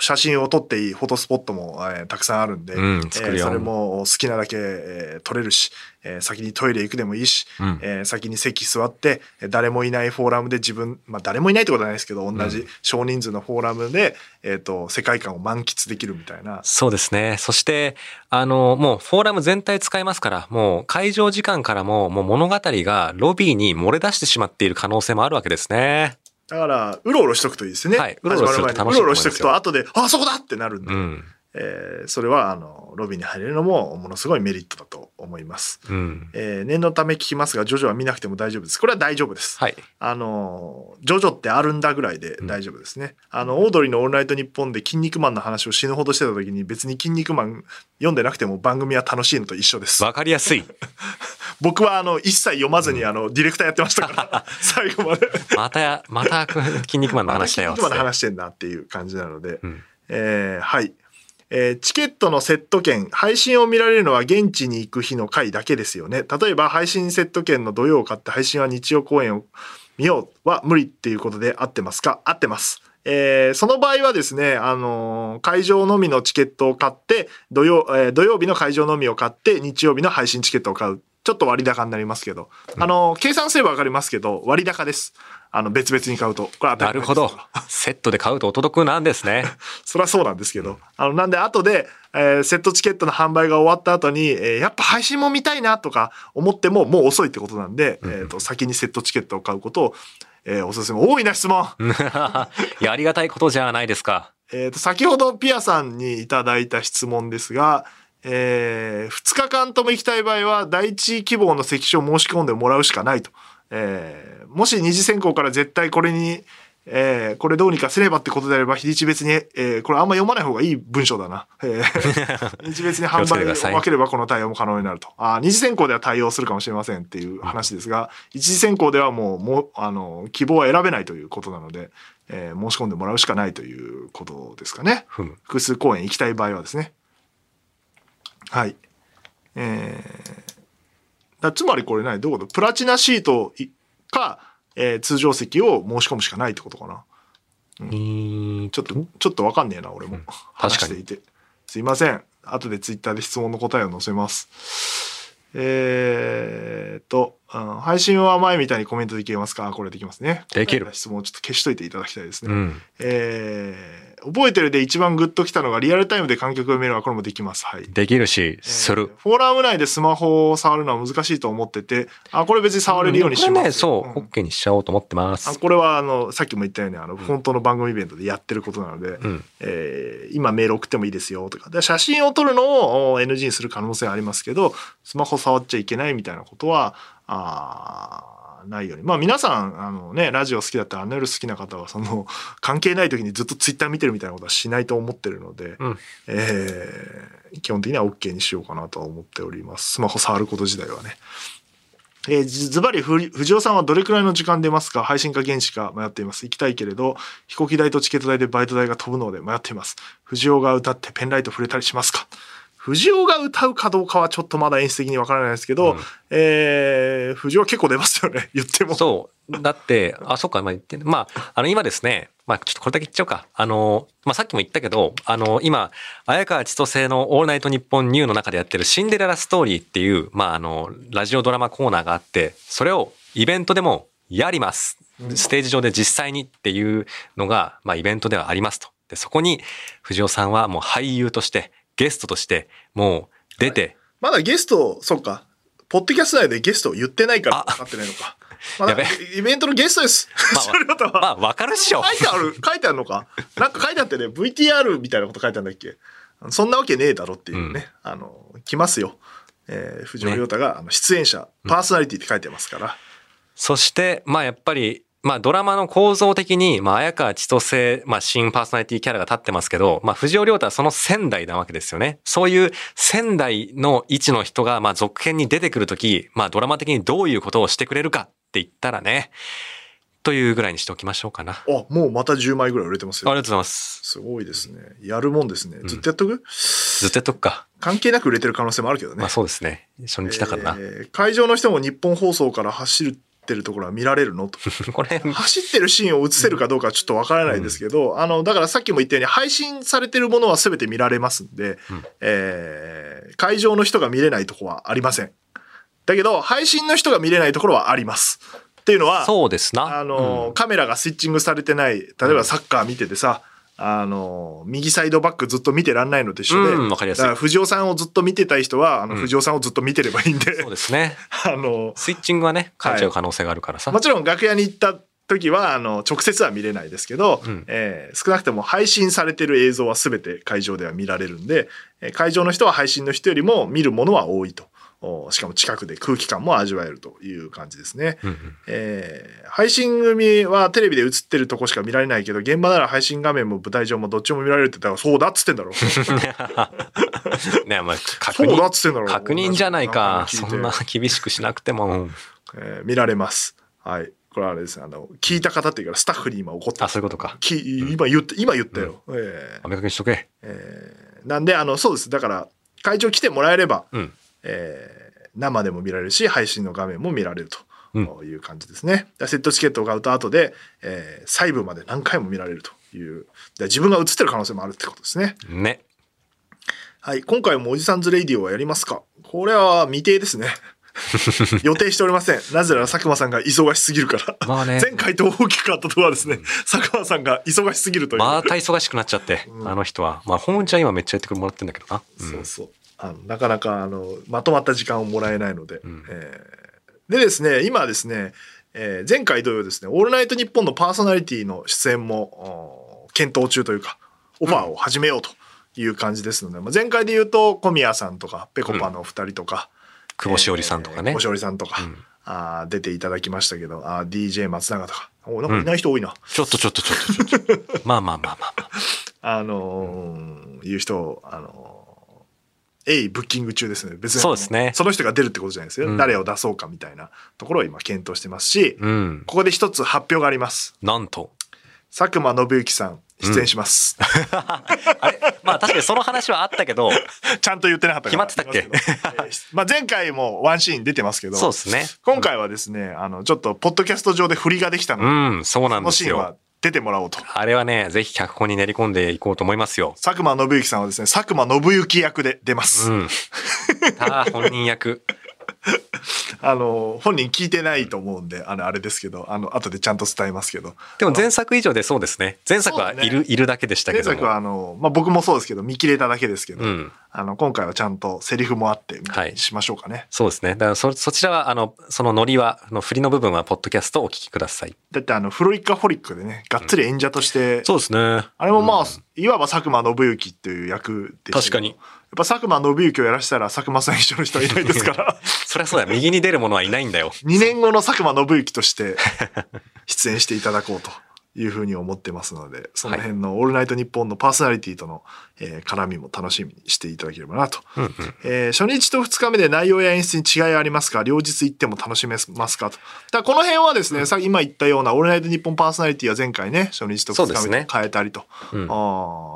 [0.00, 5.70] 写真を撮っていいフォトスポットも、えーたくさんあるんで、うんえーそれも好きなだけ、えー撮れるし、
[6.02, 16.60] えー先にトイレ行くでもいいし、うんえー先に席座ってえー誰もいないフォーラムで自分、まあ、誰もいないってことはないですけど同じ少人数のフォーラムで、えー、と世界観を満喫できるみたいな。
[16.62, 17.36] そうですね。
[17.38, 17.96] そして、
[18.30, 26.18] あの、もうフォーラム全体使いますから、もう会場時間からも、もう物語がロビーに漏れ出してしまっている可能性もあるわけですね。
[26.48, 27.98] だから、うろうろしとくといいですね。
[27.98, 31.24] はいうろうろしとくと、と思い後で、あ、そこだってなるんで、うん。
[31.54, 35.80] えーそれは、あの、ロビーに入れるのも、ものすごいメリットだと思います。
[35.88, 36.28] うん。
[36.34, 38.78] えー念のため聞きますが、ジョジョは見なくても大丈夫です。
[38.78, 39.58] これは大丈夫です。
[39.58, 39.76] はい。
[40.00, 43.14] あの、ジョジョってあるんだぐらいで大丈夫ですね。
[43.30, 47.64] あの、オードリーのオールナイトニッポンで筋肉マンの話を死ぬほどしてた時に別に筋肉マン
[47.98, 50.02] 読んでなくても番組は楽しいのと一緒です。
[50.04, 50.64] わかりやすい。
[51.60, 55.30] 僕はあの、一切読まずにあの、ディレクターやってましたから、 最後まで。
[55.56, 56.46] またや、また、
[56.82, 57.72] 筋肉マンの話だよ。
[57.76, 59.60] 筋肉マンの話してんだっていう感じなので。
[59.62, 60.92] うんえーはい。
[61.56, 66.24] えーチケットのセット券、配信を見られるのは現地に行く日の回だけですよね。
[66.24, 69.44] 例えば配信セット券の土曜を買って配信は日曜公演を
[69.96, 72.20] 見ようは無理っていうことで合ってますか？
[72.24, 72.82] 合ってます。
[73.04, 81.02] えーその場合はですね、あのー会場のみのチケットを買って、土曜、えー土曜日の会場のみを買って、日曜日の配信チケットを買う。
[81.24, 82.50] ちょっと割高になりますけど。
[82.78, 85.14] あのー計算すればわかりますけど、割高です。
[85.50, 86.44] あの、別々に買うと。
[86.44, 87.30] これは当たなるほど。
[87.66, 89.44] セットで買うとお届くなんですね。
[89.86, 90.78] そりゃそうなんですけど。
[90.98, 99.94] あの、なんで後で、えーセットチケットの販売が終わった後に、えーやっぱ配信も見たいなとか思ってももう遅いってことなんで、えっ、と、先にセットチケットを買うことを、
[100.44, 101.00] えーおすすめ。
[101.00, 101.66] 多いな質問
[102.80, 104.32] いや、ありがたいことじゃないですか。
[104.52, 107.86] えっと、先ほどピアさんにいただいた質問ですが、
[108.24, 113.30] え2日間とも行きたい場合は、第一希望の席所を申し込んでもらうしかないと。
[113.70, 116.44] えーもし二次選考から絶対これに、
[116.86, 121.48] えーこれどうにかすればってことであれば、日にち別に、えーこれあんま読まない方がいい文章だな。
[121.62, 125.08] えー 日にち別に販売を分ければこの対応も可能になると。
[125.16, 131.90] あー二次選考では対応するかもしれませんっていう話ですが、一次選考ではもう、もう、あの、希望は選べないということなので、
[132.28, 135.06] えー申し込んでもらうしかないということですかね。
[135.42, 136.92] 複数公演行きたい場合はですね。
[138.50, 138.76] はい。
[139.56, 140.54] えー
[141.40, 142.20] だつまりこれ何？
[142.20, 142.54] どういうこと？
[142.54, 143.68] プラチナシートい
[144.10, 144.38] か、
[144.76, 147.04] えー通常席を申し込むしかないってことかな。
[147.80, 150.20] うーんちょっと、ちょっとわかんねえな、俺も。
[150.54, 151.20] 話していて。
[151.66, 152.22] すいません。
[152.44, 155.36] 後でツイッターで質問の答えを載せます。
[155.52, 159.68] えーっと、うん配信は前みたいにコメントできますか？
[159.68, 160.46] あこれできますね。
[160.54, 162.52] できる質問をちょっと消しといていただきたいですね。
[162.54, 162.82] うん。
[163.00, 167.66] えー覚えてるで一番グッときたのがリアルタイムで観客が見るのはこれもできます。
[167.66, 167.84] はい。
[167.88, 169.12] できるし、すえーる。
[169.18, 173.52] フォーラム内でスマホを触るのは難しいと思ってて、あ、これ別に触れるようにします。
[173.52, 175.48] これね、そう、ん OK にしちゃおうと思ってます。
[175.50, 179.44] あこれはあのさっきも言ったようにあの本当の番組イベントでやってることなので、うん。
[179.60, 186.94] えー今メール送ってもいいですよとかで写真を撮るのをお NG にする可能性はありますけどスマホ触っちゃいけないみたいなことは
[187.26, 188.33] あー
[188.66, 189.04] ないように。
[189.04, 192.26] まあ皆さん、あのね、ラジオ好きだったら、あの夜好きな方は、その、
[192.60, 199.92] 関係ない時にずっとツイッター見てるみたいなことはしないと思ってるので、うんえー基本的には OK にしようかなとは思っております。
[199.92, 201.16] スマホ触ること自体はね。
[202.26, 205.04] えーずずばりふり藤尾さんはどれくらいの時間出ますか？
[205.04, 206.46] 配信か原始か迷っています。
[206.46, 209.94] 行きたいけれど、飛行機代とチケット代でバイト代が飛ぶので迷っています。
[210.24, 212.26] 藤尾が歌ってペンライト触れたりしますか？
[212.84, 218.50] 藤尾が歌うかどうかはちょっとまだ演出的にわからないですけど、うんえー藤尾は結構出ますよね。
[218.54, 218.94] 言っても。
[218.94, 219.62] そう。
[219.62, 221.04] だって、あ、そっか、まあ言ってね。
[221.06, 223.46] まあ、あの、今ですね、まあ、ちょっとこれだけ言っちゃおうか。
[223.54, 225.90] あの、まあ、さっきも言ったけど、あの、今、
[226.26, 234.98] 綾川千歳のオールナイトニッポンニューの中でやってるシンデレラストーリーっていう、まあ、あの、ラジオドラマコーナーがあって、それをイベントでもやります。
[235.34, 237.06] ステージ上で実際にっていう
[237.38, 238.88] のが、まあ、イベントではありますと。
[239.08, 239.60] で、そこに、
[240.02, 243.28] 藤尾さんはもう俳優として、ゲストとして、も
[243.58, 245.46] う出て、まだゲスト、そうか。
[245.88, 247.64] ポッドキャスト内でゲストを言ってないからあ。
[247.64, 248.36] 分かってないのか。
[248.78, 248.96] まあ、
[249.36, 250.28] イベントのゲストです。
[250.54, 252.02] まあまあ、わかるっしょ。
[252.02, 253.26] 書いてある書いてあるのか。
[253.56, 255.98] なんか書いてあってね VTR みたいなこと書いてあるんだっけ。
[256.50, 259.18] そんなわけねえだろっていうね、あの来ますよ、
[259.68, 262.96] えー、藤尾亮太が、あの出演者パーソナリティって書いてますから、
[263.54, 272.20] そして、まあやっぱり、まあドラマの構造的に、まあ綾川千歳、まあ新パーソナリティキャラが立ってますけど、まあ藤尾亮太はその仙台なわけですよね。
[272.24, 279.30] そういう仙台の位置の人が、まあ続編に出てくるとき、まあドラマ的にどういうことをしてくれるかって言ったらね、
[280.24, 281.52] というぐらいにしておきましょうかな。
[281.52, 284.00] ああもうまた10枚ぐらい売れてますよりがとうございます。
[284.02, 286.42] すごいですねやるもんですねずっとやっとく、
[287.00, 287.66] ずっとやっとくか。
[287.78, 289.88] 関係なく売れてる可能性もあるけどね、まあそうですね。
[290.06, 290.76] 初日だからな。
[290.78, 294.48] えー会場の人も日本放送から走ってるところは見られるの？
[294.48, 294.58] と
[294.92, 305.32] これ、走ってるシーンを映せるかどうかはちょっとわからないですけど、あの、だからさっきも言ったように配信されてるものは全て見られますんで、うんえー会場の人が見れないとこはありません。
[306.06, 308.38] だけど、配信の人が見れないところはあります。
[308.80, 309.98] っていうのは、そうですな。
[309.98, 313.42] あの、うんカメラがスイッチングされてない、例えばサッカー見ててさ、
[313.76, 321.16] あの、右サイドバックずっと見てらんないのと一緒で、うんわかりやすいだから藤尾さんをずっと見てたい人は、あの、うん藤尾さんをずっと見てればいいんで、そうですね。
[321.44, 323.90] あの、スイッチングはね、変えちゃう可能性があるからさ。
[323.90, 324.94] もちろん楽屋に行った
[325.26, 331.68] 時はあの直接は見れないですけど、うんえー少なくとも配信されてる映像は全て会場では見られるんで、
[332.00, 334.64] えー会場の人は配信の人よりも見るものは多いと。
[335.04, 338.18] おしかも近くで空気感も味わえるという感じですね。
[338.22, 338.56] うんうん。
[338.66, 345.70] えー配信組はテレビで映ってるとこしか見られないけど現場なら配信画面も舞台上もどっちも見られるって言ったらそうだっつってんだろ
[347.66, 350.26] ねまあ、確そうだ認っつってんだろ確認じゃないか。
[350.28, 352.08] そんな厳しくしなくても。
[352.56, 353.56] えー見られます。
[353.82, 354.12] はい。
[354.32, 354.84] これはあれですね。
[354.84, 357.36] あの聞いた方っていうからスタッフに今怒ってあ、そういうことか。
[357.40, 359.66] き今言って今言ったよ、えー。
[359.66, 360.28] お見かけしとけ。
[360.42, 362.10] えーなんであのそうです。
[362.10, 362.48] だから
[362.82, 364.12] 会場来てもらえれば、うん。
[364.42, 364.93] えー
[365.36, 367.48] 生でも見られるし配信の画面も見られる
[367.94, 368.06] うん。
[368.08, 373.26] という感じですね、でセットチケットを買うと後で、えー細部まで何回も見られるという。
[373.58, 375.36] で自分が映ってる可能性もあるってことですね。
[375.48, 375.80] ね。
[377.00, 377.22] はい。
[377.22, 379.02] 今回もおじさんズレイディオはやりますか？
[379.22, 380.48] これは未定ですね。
[381.62, 382.40] 予定しておりません。
[382.52, 384.36] なぜなら佐久間さんが忙しすぎるから。
[384.46, 384.80] まあね。
[384.82, 386.38] 前回と大きく変わったとはですね。
[386.70, 389.68] 佐久間さんが忙しすぎるという、また忙しくなっちゃって、うん。
[389.68, 390.22] あの人は。
[390.24, 392.02] まあ、本ちゃん今めっちゃやってくれもらってんだけどな。
[392.20, 392.30] うん。
[392.30, 396.04] そうそうあのなかなかあのまとまった時間をもらえないので、うん。
[396.08, 396.64] えー
[397.06, 398.32] でですね今ですね、
[398.72, 402.22] えー前回同様ですね「オールナイトニッポン」のパーソナリティの出演も
[403.04, 403.98] お検討中というか
[404.40, 405.30] オファーを始めようと
[405.78, 409.68] いう感じですので、まあ、前回で言うと小宮さんとかぺこぱのお二人とか、
[410.16, 411.10] 久保しおりさんとかね。
[411.10, 411.96] えー久保しおりさんとか、うん。
[412.24, 415.10] あー出ていただきましたけどあー DJ 松永とか。
[415.26, 417.80] おなんかいない人多いな、ちょっとちょっとちょっとちょっと。
[417.84, 418.70] まあまあまあまあまあ。
[419.38, 421.73] あのーいう人を、あのー
[422.86, 423.96] えいブッキング中ですね。
[423.98, 424.20] 別に。
[424.20, 425.88] そうですねその人が出るってことじゃないですよ。
[425.88, 429.22] うん誰を出そうかみたいなところを今検討してますし、うん。
[429.26, 430.74] ここで一つ発表があります。
[430.82, 431.30] なんと。
[431.96, 433.96] 佐久間信之さん、出演します。
[434.32, 434.64] あ
[435.10, 436.90] れまあ確かにその話はあったけど、
[437.40, 438.68] ちゃんと言ってなかった決まってたっけ？
[439.52, 441.86] まあ前回もワンシーン出てますけど、そうですね。
[442.02, 446.34] 今回はですね、あの、ちょっとポッドキャスト上で振りができたので、うん、そうなそんですよのシーンは。
[446.64, 447.18] 出てもらおうと。
[447.34, 449.94] あれはね、ぜひ脚本に練り込んでいこうと思いますよ。
[450.02, 452.90] 佐久間信之さんはですね、佐久間信之役で出ます。
[452.90, 453.08] うん。
[453.98, 455.02] さあ、本人役。
[456.40, 460.74] あの、本人聞いてないと思うんで、あの、あれですけど、あの、後でちゃんと伝えますけど。
[460.98, 462.38] でも前作以上でそうですね。
[462.48, 464.08] 前作はいる、そうだいるだけでしたけども。
[464.10, 466.92] 前作はあの、まあ、僕もそうですけど、見切れただけですけど、うん。
[467.10, 469.00] あの、今回はちゃんとセリフもあって、
[469.36, 470.06] しましょうかね。
[470.10, 470.50] そうですね。
[470.50, 474.76] だからそ、そちらは、あの、そのノリは、あの振りの部分は、ポッドキャストをお聞きください。
[474.90, 478.24] だってあの、フロイカホリックでね、がっつり演者として、そうですね。
[478.36, 478.86] あれもまあ、うん
[479.16, 481.76] いわば佐久間信行っていう役でした確かに
[482.14, 485.92] ぱ佐久間信行をやらせたら佐久間さん一緒の人はいないですから、 そりゃそうだよ。
[485.94, 487.10] 右に出る者はいないんだよ。
[487.24, 488.96] 2年後の佐久間信行として
[489.86, 490.90] 出演していただこうと
[491.36, 495.02] いうふうに思ってますので、その辺のオールナイトニッポンのパーソナリティとの、
[495.40, 497.58] えー絡みも楽しみにしていただければなと。
[497.76, 497.92] うんうん。
[498.24, 501.02] えー初日と2日目で内容や演出に違いありますか？
[501.02, 502.78] 両日行っても楽しめますかと。
[503.10, 508.74] だこの辺はですね、さ今言ったようなオールナイトニッポンパーソナリティは前回ね、初日と2日目で変えたりと、うんあ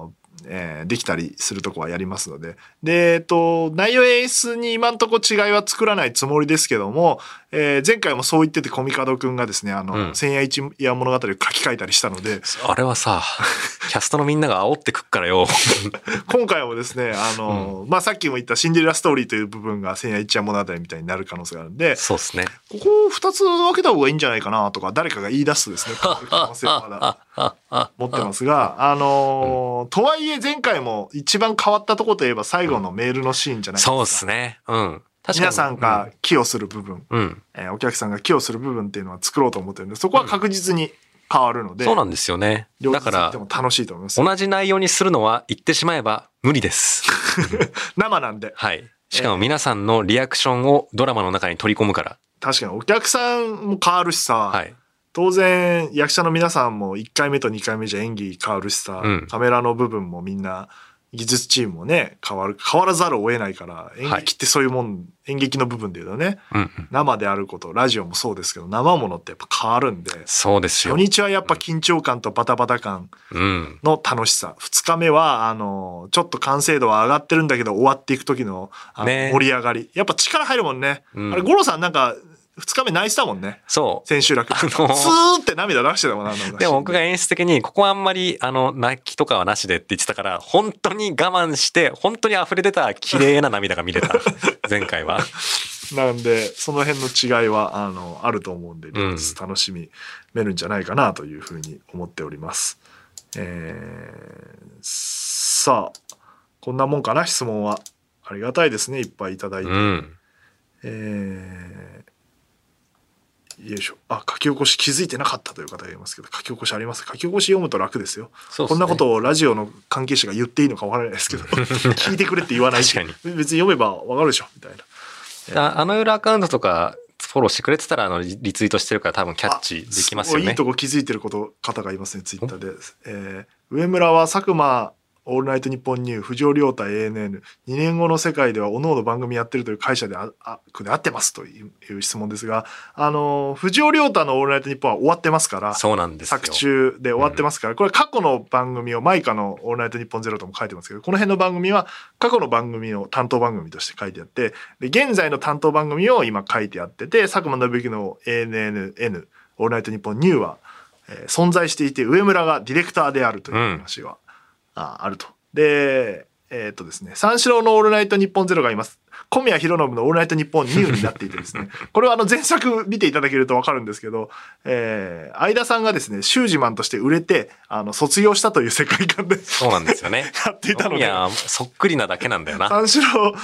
[0.07, 0.11] ー
[0.49, 2.57] えーできたりするとこはやりますので。
[2.83, 7.21] で、えっと、内容や演出に今んとこ違いは作らないつもりですけども、
[7.53, 13.23] えー前回もそう言っててコミカドくんがですね、あの、うん千夜一夜物語を書き換えたりしたので、あれはさ、
[13.91, 15.47] キャストのみんなが煽ってくっからよ。
[16.31, 22.45] 今回もですね、あの、まあ、さっきも言ったシンデレラストーリーという部分が千夜一夜物語みたいになる可能性があるんで、そうですね。
[22.71, 34.61] ここを2つ分けた方がいいんじゃないかなとか誰かが言い出すとですね可能性はまだ持ってますが あのーとはいえ前回も一番変わったところといえば最後のメールのシーンじゃないですかそうですね。
[34.69, 35.03] うん。
[35.35, 37.21] 皆さんが寄与する部分、うん。
[37.21, 37.43] うん。
[37.55, 40.91] えーお客さんが寄与する部分っていうのは作ろうと思ってるんでそこは確実に
[41.31, 42.69] 変わるので、そうなんですよね。
[42.81, 47.05] 両だから楽しいと思います同じ内容にするのは言ってしまえば無理です。
[47.97, 48.85] 生なんではい。
[49.11, 52.19] しかも皆さんのリアクションをドラマの中に取り込むから。
[52.41, 54.75] 確かにお客さんも変わるしさ、はい。
[55.19, 59.27] 当然役者の皆さんも1回目と2回目じゃ演技変わるしさ、うん。
[59.29, 60.69] カメラの部分もみんな
[61.13, 66.89] 技術チームもね変わる変わらざるを得ないから演劇ってそういうもん、演劇の部分で言うとねうんうん。
[66.93, 70.95] 生であることラジオもそうですけど生ものってやっぱ変わるんでそうですよ。
[70.95, 71.03] 初。
[71.03, 73.81] 日はやっぱ緊張感とバタバタ感うん。
[73.83, 74.55] の楽しさ。
[74.61, 79.33] 2日目はあのちょっと完成度は上がってるんだけど終わっていく時のあのね。
[79.33, 79.91] 盛り上がり。
[79.95, 81.33] やっぱ力入るもんね、うん。
[81.33, 82.15] あれ五郎さんなんか
[82.59, 84.09] 2日目泣いてたもんねそう。
[84.09, 94.15] 千秋楽、あのースーって涙出してたもんなでも僕が演出的に、ここはあんまり、あの、泣きとかはなしでって言ってたから、本当に我慢して、本当に溢れ出た綺麗な涙が見れた。
[94.69, 95.21] 前回は。
[95.95, 98.91] なんでその辺の違いはあのあると思うんで
[99.41, 99.91] 楽しみ
[100.35, 102.79] めるんじゃないかなというふうに思っております。
[103.37, 106.17] えーさあ
[106.61, 107.81] こんなもんかな質問は
[108.25, 109.71] ありがたいですねいっぱいいただいて。
[109.71, 110.13] うん。
[110.83, 112.09] えー
[113.65, 113.97] よいしょ。
[114.09, 117.05] あ書き起こし気づいてなかったという方がいますけど書き起こしあります？
[117.07, 118.27] 書き起こし読むと楽ですよ。
[118.59, 118.67] ね。
[118.69, 121.45] こんなことをラジオの関係者が言っていいのかわからないですけど
[121.95, 122.85] 聞いてくれって言わない。
[122.85, 124.47] し確か別に読めばわかるでしょ。
[124.55, 124.73] みたい
[125.55, 130.47] なああの裏アカウントとか、フォローしてくれてたら、あの、リリツイートしてるから多分キャッチできますよね。
[130.47, 130.65] いいと。
[130.65, 132.67] こ気づいてること方がいますねツイッターで、
[133.07, 134.93] えー上村は佐久間
[135.29, 142.65] オールナイトニッポンニュー藤尾亮太 ANN2 年後の世界ではおのおの番組やってるという解釈でああで合ってますという質問ですが
[142.95, 146.39] あの藤尾涼太のオールナイトニッポンは終わってますからそうなんですよ。
[146.39, 151.87] 作中で終わってますから、これ過去の番組をマイカの「オールナイトニッポンゼロとも書いてますけどこの辺の番組は
[152.19, 159.27] 過去の番組の担当番組として書いてあってで現在の担当番組を今書いてあってて佐久間宣行の ANN
[159.59, 160.57] 「オールナイトニッポンニューは、
[161.09, 164.19] えー存在していて上村がディレクターであるという話が、
[164.79, 165.27] ああると。
[165.53, 169.01] でえーっとですね三四郎の「オールナイトニッポンゼロがいます。
[169.31, 174.31] 小宮浩信の「オールナイトニッポンニューになっていてですね これはあの前作見ていただけると分かるんですけど、
[174.65, 180.33] えー相田さんがですねシュージマンとして売れてあの卒業したという世界観でそうなんですよね。
[180.47, 180.99] やっていたので。
[180.99, 182.69] いや、そっくりなだけなんだよな。
[182.69, 183.35] 三四郎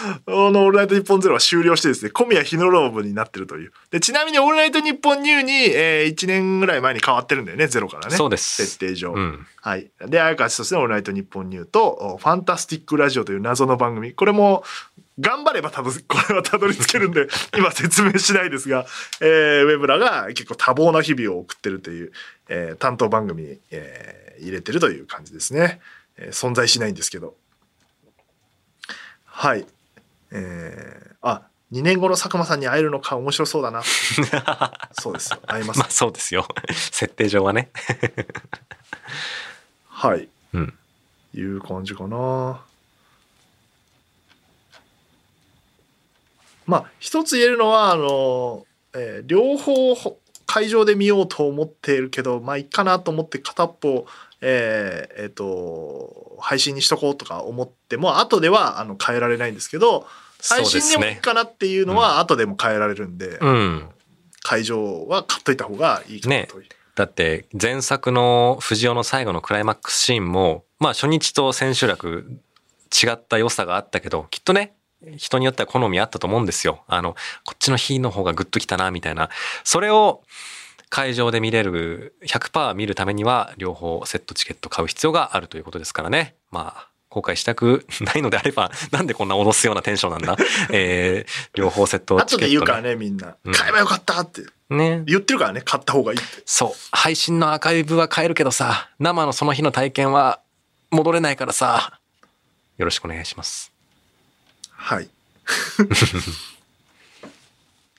[0.51, 9.47] の「オールナイトニッポンゼロは終了してですね小宮浩信になってるというでちなみに「オールナイトニッポンニューに、え1年ぐらい前に変わってるんだよねゼロからねそうです設定上、うん。
[9.65, 9.91] はい。
[10.07, 14.13] で、綾川千歳のオールナイトニッポンニューと、おファンタスティックラジオという謎の番組。
[14.13, 14.63] これも、
[15.19, 15.99] 頑張ればたど、こ
[16.29, 18.85] れはたどり着けるんで、 今説明しないですが、
[19.21, 22.13] えー、上村が結構多忙な日々を送ってるという、
[22.49, 25.81] えー担当番組に、えー入れてるという感じですね。
[26.17, 27.37] えー存在しないんですけど。
[29.25, 29.67] はい。
[30.33, 31.43] えーあ、
[31.73, 33.83] 2年後の佐久間さんに会えるのか面白そうだな。
[34.93, 35.41] そうですよ。
[35.47, 35.79] 会います。
[35.81, 36.47] まあそうですよ。
[36.71, 37.71] 設定上はね。
[39.89, 40.29] はい。
[40.53, 40.75] うん。
[41.35, 42.61] いう感じかな。
[46.67, 54.07] まあ一つ言えるのはあの、えー両方ほ会場で見ようと思っているけどまあいいかなと思って片っぽ
[54.41, 60.07] えーえーと配信にしとこうとか思っても後ではあの変えられないんですけど
[60.49, 61.17] 配信でもいい。
[61.17, 63.89] かなっていうのは後でも変えられるんで、うん。
[64.43, 66.69] 会場は買っといた方がいいかなという。
[66.95, 72.41] だって前作の藤尾の最後のクライマックスシーンも、まあ初日と千秋楽
[72.93, 74.75] 違った良さがあったけど、きっとね、
[75.17, 76.85] 人によっては好みあったと思うんですよ。
[76.87, 79.31] あの、こっちの日の方がグッときたな、みたいな。
[79.63, 80.23] それを
[80.89, 86.35] 会場で見れる、100%見るためには、両方セットチケット買う必要があるということですからね。
[86.51, 90.37] まあ、後悔したく ないのであれば、なんでこんな脅すようなテンションなんだ
[90.71, 93.37] えー、両方セットチケット、後で言うからね、みんな。
[93.45, 94.43] うん買えばよかったって。
[94.71, 95.03] ね。
[95.07, 96.43] 言ってるからね、買った方がいいって。
[96.45, 96.73] そう。
[96.91, 100.41] 配信のアーカイブは買えるけどさ、生のその日の体験は
[100.91, 102.01] 戻れないからさ、
[102.79, 103.74] よろしくお願いします。
[104.85, 105.09] はい。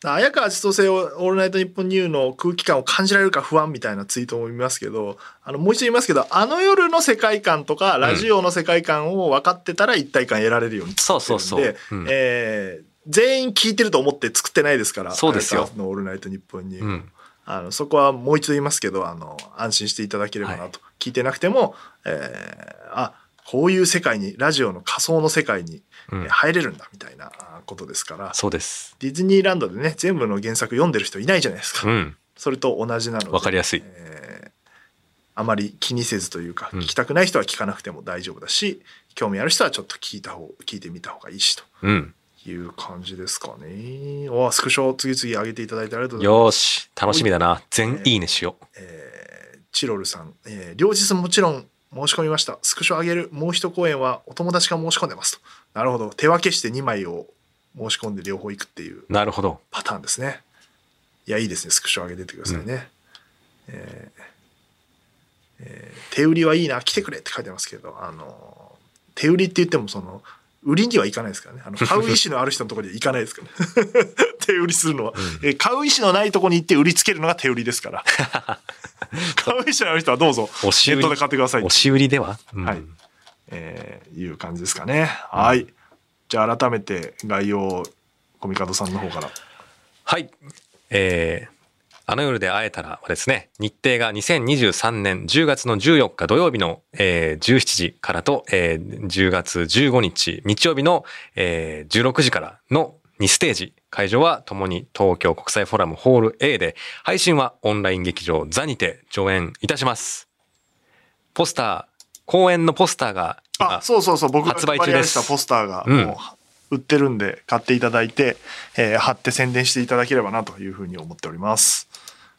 [0.04, 11.62] 綾川千歳を「オールナイトニッポンニュー」の空気感を感じられるか不安みたいなツイートも見ますけどあのもう一度言いますけどあの夜の世界観とかラジオの世界観を分かってたら一体感得られるようにそうそうそう。
[11.62, 12.06] で、うん。
[12.10, 15.70] えー全員聞いてると思って作ってないですからそうですよ。
[15.78, 17.12] の「オールナイトニッポンニュー」うん。
[17.46, 23.14] あのそこはもう一度言いますけどあの安心していただければなと、聞いてなくても、えーあ
[23.46, 25.84] こういう世界にラジオの仮想の世界に
[26.30, 28.96] 入れるんだみたいなあことですから、そうです。
[29.00, 32.16] ディズニーランドでね全部の原作読んでる人いないじゃないですか、うん。
[32.38, 33.30] それと同じなので。
[33.32, 33.84] わかりやすい。
[33.86, 34.16] えー
[35.38, 36.80] あまり気にせずというか、うん。
[36.80, 38.82] 聞きたくない人は聞かなくても大丈夫だし
[39.16, 42.14] 興味ある人はちょっと聞いた方聞いてみた方がいいしとうん。
[42.46, 44.30] いう感じですかね。
[44.30, 46.42] おスクショ次々上げていただいてありがとうございます。
[46.44, 46.52] よー
[46.86, 46.90] し。
[46.96, 47.62] 楽しみだな。
[47.70, 48.16] 全い。
[48.16, 52.60] いねしよえーチロルさん、えー両日もちろん申し込みました。
[52.62, 55.42] スクショ上げるもう一公演はお友達が申し込んでますと。
[55.74, 56.10] なるほど。
[56.10, 57.28] 手分けして2枚を
[57.78, 59.14] 申し込んで両方行くっていうう。
[59.14, 59.62] なるほど。
[59.72, 60.42] パターンですね。
[61.26, 61.72] いやいいですね。
[61.72, 62.90] スクショ上げてってくださいね、
[63.70, 64.22] えー
[65.62, 66.82] えー手売りはいいな。
[66.82, 68.74] 来てくれって書いてますけどあの
[69.16, 70.22] 手売りって言ってもその
[70.66, 71.62] 売りには行かないですからね。
[71.66, 73.42] あの 買う意思のある人のところには行かないですか
[73.76, 74.10] らね。
[74.46, 75.14] 手売りするのは、
[75.44, 78.04] えー買う意思のないところに行って売りつけるのが手売りですから。
[79.36, 81.64] 買う意思のある人はどうぞネットで買ってください。
[81.64, 82.66] 押し売りでは、うん。
[82.66, 82.82] はい。
[83.50, 85.06] えーいう感じですかね。
[85.30, 85.68] はい。
[86.30, 87.84] じゃあ改めて概要を
[88.40, 89.30] コミカドさんの方から。
[90.04, 90.30] はい。
[90.90, 91.55] えー
[92.08, 101.04] あの夜で会えたらはですね、日程が2023年10月の14日土曜日の、えー17時からと、えー10月15日日曜日の、
[101.36, 103.74] えー16時からの2ステージ。
[103.90, 110.28] 会場は共に東京国際フォーラムホール A で、配信はオンライン劇場ザにて上演いたします。
[111.34, 116.16] ポスター、公演のポスターが今あそうそうそう僕が発売中でしたポスターがうんもう
[116.76, 118.38] 売ってるんで買っていただいて、
[118.78, 121.88] えー貼って宣伝していただければなというふうに思っております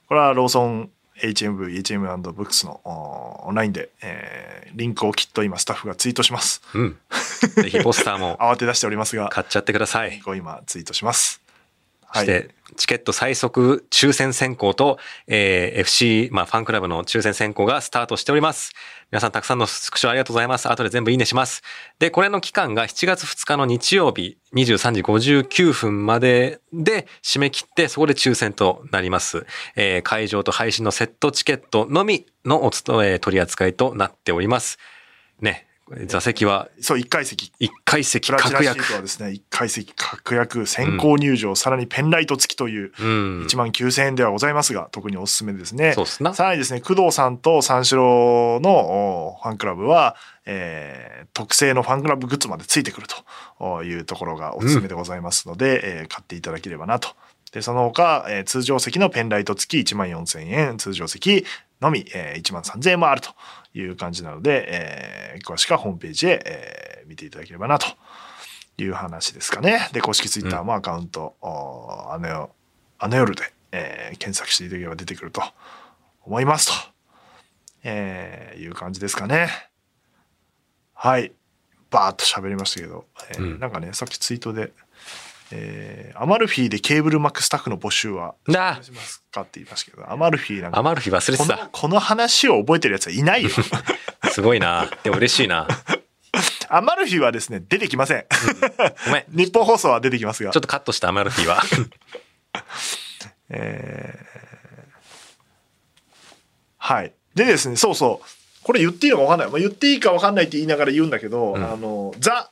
[0.08, 0.90] これはローソン
[1.22, 6.96] HMV、HM& ブックスのおオンラインで、えーリンクをきっと今スタッフがツイートしますうん。
[7.62, 10.20] ぜひポスターも 慌て出しておりますが買っちゃってください。
[10.20, 11.45] こう今ツイートしますそ
[12.14, 18.72] して、チケット最速抽選選考と、えー FC、まあ、ファンクラブの抽選選考がスタートしております。
[19.10, 20.68] 皆さんたくさんのスクショありがとうございます。
[20.68, 21.62] 後で全部いいねします。
[21.98, 29.46] で、これの期間が7月2日の日曜日23時59分までで締め切って、そこで抽選となります。
[29.76, 34.78] えー会場と配信のセットチケットのみのおつと、えー取り扱いとなっております。
[35.40, 35.65] ね、
[36.06, 38.88] 座席はそう1階席1階席プラチナシ確約ー。
[38.88, 43.42] トはですね1階席確約先行入場、さらにペンライト付きといううん。
[43.46, 46.34] 1万9000円ではございますが特におすすめですねそうっすな。
[46.34, 53.06] さらにですね、工藤さんと三四郎のおファンクラブは、えー特製のファンクラブグッズまでついてくる
[53.58, 57.10] というところがおすすめでございますので、えー買っていただければなと。
[57.56, 61.46] で、その他、えー通常席のペンライト付き1万4000円、通常席
[61.80, 63.30] のみ、えー1万3000円もあると
[63.72, 67.86] いう感じなので、えー詳しくはホームページで、えー見ていただければなと
[68.76, 69.88] いう話ですかね。
[69.92, 72.50] で、公式ツイッターもアカウント、おあのよ
[72.98, 73.42] あの夜で、
[73.72, 75.42] えー検索していただければ出てくると
[76.26, 76.72] 思いますと、
[77.84, 79.48] えーいう感じですかね。
[80.92, 81.32] はい。
[81.90, 84.72] バーッと喋りましたけど、えーうんなんかね、さっきツイートで、
[85.52, 91.68] えーアマルフィでケーブルマックスタッフの募集はなあしますかって言いましたけど、アマルフィなんかアマルフィ忘れこのてた。
[91.70, 93.50] この話を覚えてるやつはいないよ。
[94.32, 94.90] すごいな。
[95.02, 95.68] でも嬉しいな。
[96.68, 98.24] アマルフィはですね、出てきません。
[99.06, 99.24] ごめん。
[99.46, 100.60] 日本放送は出てきますがちょっ。
[100.62, 101.62] とカットしたアマルフィは。
[103.50, 104.26] えー
[106.86, 107.12] はい。
[107.34, 108.26] でですね、そうそう。
[108.62, 109.48] これ言っていいのか分かんない。
[109.50, 112.48] まあ、言っていいか分かんないって言いながら言うんだけど、うんあの、ザ・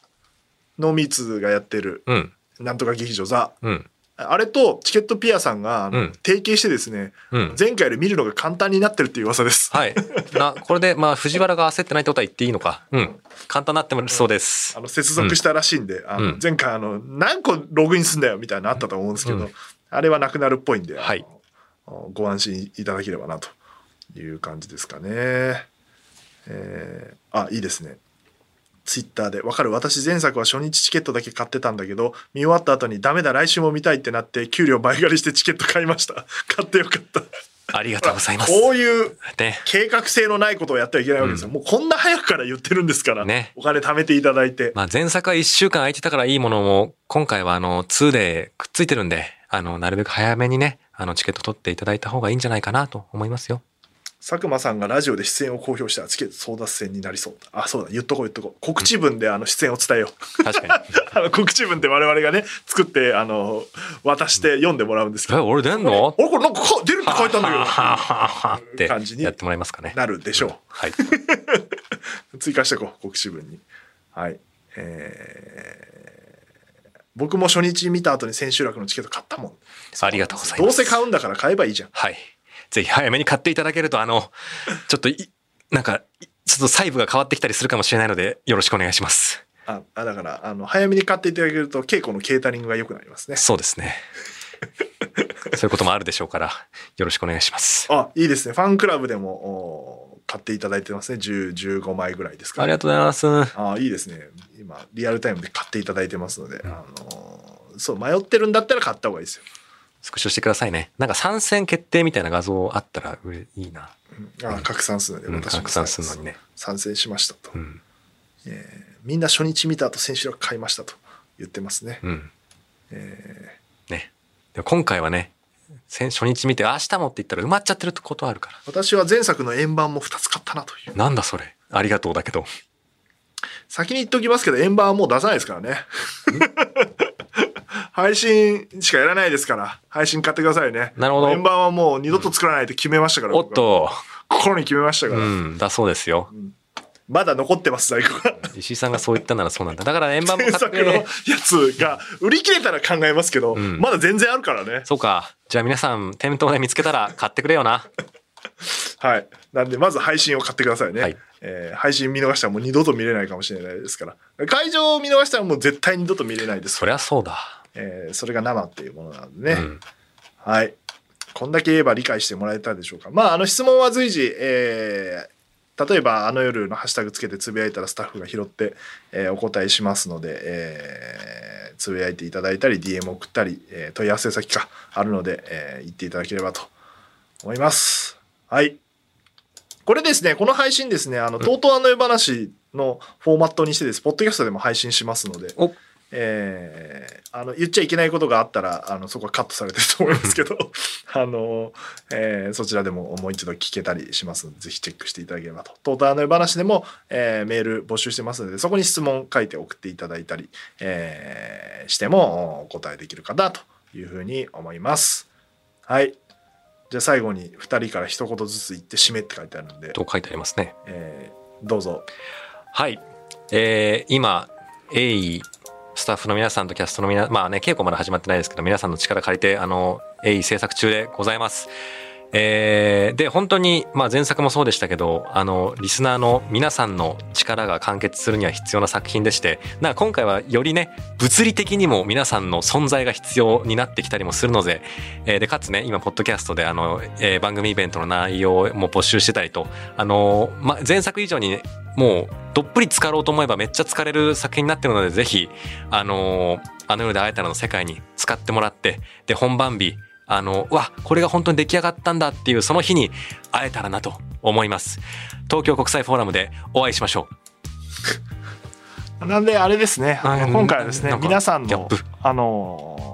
[0.76, 2.32] ノーミーツがやってる、うん。
[2.60, 3.52] なんとか劇場ザ。
[3.62, 3.90] うん。
[4.16, 5.90] あれとチケットピアさんが
[6.24, 7.54] 提携してですね、うん。
[7.58, 9.70] 前回より見るのが簡単になってるっていう噂です。
[9.72, 9.94] はい。
[10.34, 12.84] な、これで、まあ、藤原が焦ってないってことは言っていいのか。
[12.92, 13.20] うん。
[13.48, 14.80] 簡単になってもそうですあ。
[14.80, 19.52] の接続したらしいんで、あのうん前回あの何個ログインすんだよみたいなのあったと思うんですけど、うん
[19.90, 21.24] あれはなくなるっぽいんで、あのはい
[22.14, 23.48] ご安心いただければなと
[24.16, 25.66] いう感じですかね。
[26.46, 27.98] えーあいいですね。
[28.84, 36.26] ツイッターで、わかる私前作は初日チケットだけ買ってたんだけど、見終わった後にダメだ来週も見たいってなって、給料倍借りしてチケット買いました。
[36.54, 37.22] 買ってよかった。
[37.72, 38.52] ありがとうございます。
[38.52, 39.58] こういうね。
[39.64, 41.48] 計画性のないことをやってはいけないわけですよ。
[41.48, 44.72] もうこんな早くから言ってるんですから、ねお金貯めていただいて。
[44.74, 53.62] まあ前作は1週間空いてたからいいものも、今回はあの2でくっついてるんで、あの、なるべく早めにね、あのチケット取っていただいた方がいいんじゃないかなと思いますよ。
[54.26, 57.62] 佐久間さんがラジオで出演を公表したらチケット争奪戦になりそうだ。
[57.64, 58.58] あ、そうだ、言っとこう言っとこう。
[58.58, 60.10] 告知文であの出演を伝えよ
[60.40, 60.44] う。
[60.44, 60.84] 確かに。
[61.12, 63.66] あの告知文って我々がね、作って、あの、
[64.02, 65.46] 渡して読んでもらうんですけえ、ど。
[65.46, 66.16] 俺出んの？
[66.18, 66.28] あれ？
[66.30, 68.72] これなんかか出るって書いたんだけど。
[68.72, 69.92] って感じにやってもらえますかね。
[69.94, 70.92] なるでしょはい。
[72.32, 72.38] う。
[72.38, 73.58] 追加してこう、告知文に。
[74.12, 74.40] はい。
[74.76, 75.94] えー
[77.16, 79.52] 僕も初日見た後に千秋楽のチケット買ったもん。
[80.00, 80.62] ありがとうございます。
[80.62, 81.90] どうせ買うんだから買えばいいじゃん。
[81.92, 82.16] はい。
[82.74, 84.32] ぜひ早めに買っていただけると、あの、
[84.88, 85.30] ちょっとい、
[85.70, 89.46] なんか、いちょっと細部が変わってきたりするかもしれないので、よろしくお願いします。
[89.66, 93.36] ああだからあの早めに買っていただけると稽古のケータリングが良くなりますね。
[93.36, 93.94] そうですね。
[95.56, 96.50] そういうこともあるでしょうから、
[96.96, 97.86] よろしくお願いします。
[97.90, 103.26] あいいですねファンクラブでもお買っていただいてますね10 15枚ぐらいですか、ありがとうございます。
[103.56, 109.44] あいいですね今リアルタイムで買っていただいてますので、あのそう迷ってるんだったら買った方がいいですよ。
[110.04, 110.90] スクショしてくださいね。
[110.98, 113.88] なんか参戦決定みたいな画像あったらいいな。
[114.18, 116.36] うんあ拡散するので、うん、私も拡散するのにね。
[116.54, 117.80] 参戦しましたと、うん。
[119.02, 120.92] みんな初日見た後選手力買いましたと
[121.38, 122.00] 言ってますね。
[122.02, 122.30] うん。
[123.88, 124.12] ね。
[124.52, 125.32] でも今回はね、
[125.88, 128.58] 先初日見て明日もって言ったら埋まっちゃってることあるから。
[128.66, 130.96] 私は前作の円盤も2つ買ったなという。
[130.98, 131.56] なんだそれ。
[131.70, 132.44] ありがとうだけど。
[133.70, 135.78] 先に言っておきますけど円盤はもう出さないですからね。
[137.92, 140.92] 配信しかやらないですから配信買ってくださいね。
[140.96, 143.36] なるほど円盤はもう二度と作らないと決めましたから。
[143.36, 143.90] おっと。
[144.28, 145.24] 心に決めましたかうら。
[145.26, 146.28] ん、だそうですよ。
[147.06, 148.34] まだ残ってます在庫が。
[148.56, 149.84] 石井さんがそう言ったならそうなんだ。
[149.84, 151.06] だから円盤も買っ前作のやて。
[151.42, 154.82] つが売り切れたら考えますけど、んまだ全然あるからね。
[154.84, 155.34] そうか。
[155.48, 157.84] じゃあ皆さん、店頭で見つけたら買ってくれよな。
[158.98, 159.26] はい。
[159.52, 161.00] なんでまず配信を買ってくださいね。
[161.02, 161.16] はい
[161.46, 164.06] えー配信見逃したらもう二度と見れないかもしれないですか
[164.38, 164.46] ら。
[164.46, 167.36] 会場を見逃したらもう絶対二度と見れないですそりゃそうだ。
[167.74, 169.80] えーそれが生っていうものなんでね、うん。
[170.38, 170.74] はい。
[171.32, 173.10] こんだけ言えば理解してもらえたでしょうか。
[173.10, 175.34] まああの質問は随時、えー
[175.76, 178.76] 例えばあの夜のハッシュタグつけてつぶやいたらスタッフが拾って、
[179.10, 186.68] えーお答えしますので、えーつぶやいていただいたり DM 送ったり、えー問い合わせ先かあるので、えー言っていただければと
[187.42, 188.16] 思います。
[188.48, 188.76] はい。
[189.84, 194.00] これですねこの配信ですねあの TOTO あの夜話のフォーマットにしてです。
[194.00, 195.52] ポッドキャストでも配信しますので。
[195.56, 195.72] お
[196.16, 200.56] えーあの言っちゃいけないことがあったらあのそこはカットされてると思いますけど
[201.12, 201.72] あの、
[202.12, 205.74] えーそちらでももう一度聞けたりしますのでぜひチェックしていただければと。
[205.82, 210.48] トーターの話でも、えーメール募集してますのでそこに質問書いて送っていただいたり、
[210.80, 213.60] えーしてもお答えできるかなと
[213.94, 215.28] いうふうに思います。
[215.84, 216.14] はい。
[216.90, 220.74] じゃあ最後に2人から一言ずつ言って締めって書いてあるんで、と書いてありますね。
[220.86, 222.04] えーどうぞ。
[222.72, 223.00] はい。
[223.50, 224.48] えー、今、
[224.92, 225.42] 鋭意、
[225.94, 231.68] スタッフの皆さんとキャストの皆、まあね、稽古まだ始まってないですけど、皆さんの力借りて、あの、鋭意制作中でございます。
[232.36, 244.82] えー、で、本当に、まあ前作もそうでしたけど、あの、リスナーの皆さんの力が完結するには必要な作品でして、なか今回はよりね、物理的にも皆さんの存在が必要になってきたりもするので、
[245.26, 251.62] えーで、かつね、今、ポッドキャストで、あの、えー番組イベントの内容も募集してたりと、あの、ま、前作以上にね、
[251.96, 255.48] もう、どっぷり浸かろうと思えばめっちゃ疲れる作品になってるので、ぜひ、
[255.90, 259.96] あのあの夜で会えたらの世界に使ってもらって、で、本番日、
[260.26, 263.10] あの、うわ、これが本当に出来上がったんだっていう、その日に
[263.52, 265.00] 会えたらなと思います。
[265.48, 267.28] 東京国際フォーラムでお会いしましょ
[269.20, 269.26] う。
[269.26, 271.88] なんであれですね、今回はですね皆さんの
[272.22, 273.13] あのー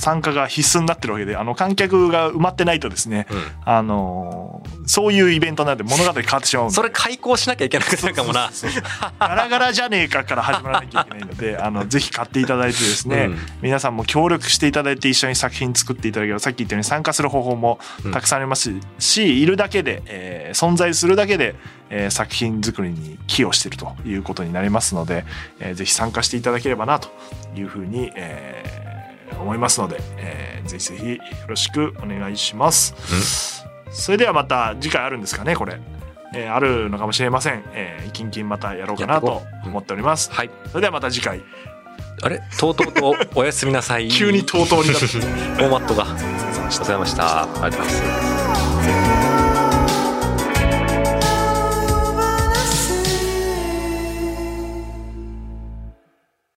[0.00, 3.42] 参加が必須になってるわけであの観客が埋まってないとですね、うん。
[3.64, 8.50] あのーそういうイベントなんで物語変わってしまうそれ開講しなきゃいけなくなるかもな。
[8.52, 13.38] そうそうそうガラガラじゃねえかから始まらなきゃいけないのであの ぜひ買っていただいてですね、うん。
[13.60, 17.78] 皆さんも協力していただいて一緒に作品作っていただければさっき言ったように参加する方法も
[18.12, 21.54] たくさんありますし、いるだけで、えー存在するだけで、
[21.90, 25.24] えー作品作りに寄与しているということになりますので、
[25.60, 27.10] えーぜひ参加していただければなと
[27.54, 28.87] いうふうに、えー
[29.40, 33.64] 思いますので、えーぜひぜひよろしくお願いします。
[33.90, 35.80] それではまた次回あるんですかねこれ、
[36.34, 37.62] えーあるのかもしれません。
[37.72, 40.30] えー、キンキンまたやろうかなと思っております。
[40.32, 40.50] はい。
[40.68, 41.42] それではまた次回
[42.22, 42.42] あれ？
[42.58, 44.08] とうとうと おやすみなさい。
[44.08, 46.02] 急にとうとうになってフォーマットが。
[46.04, 46.18] ありが
[46.70, 47.42] とうございました。
[47.42, 49.27] ありがとうございます。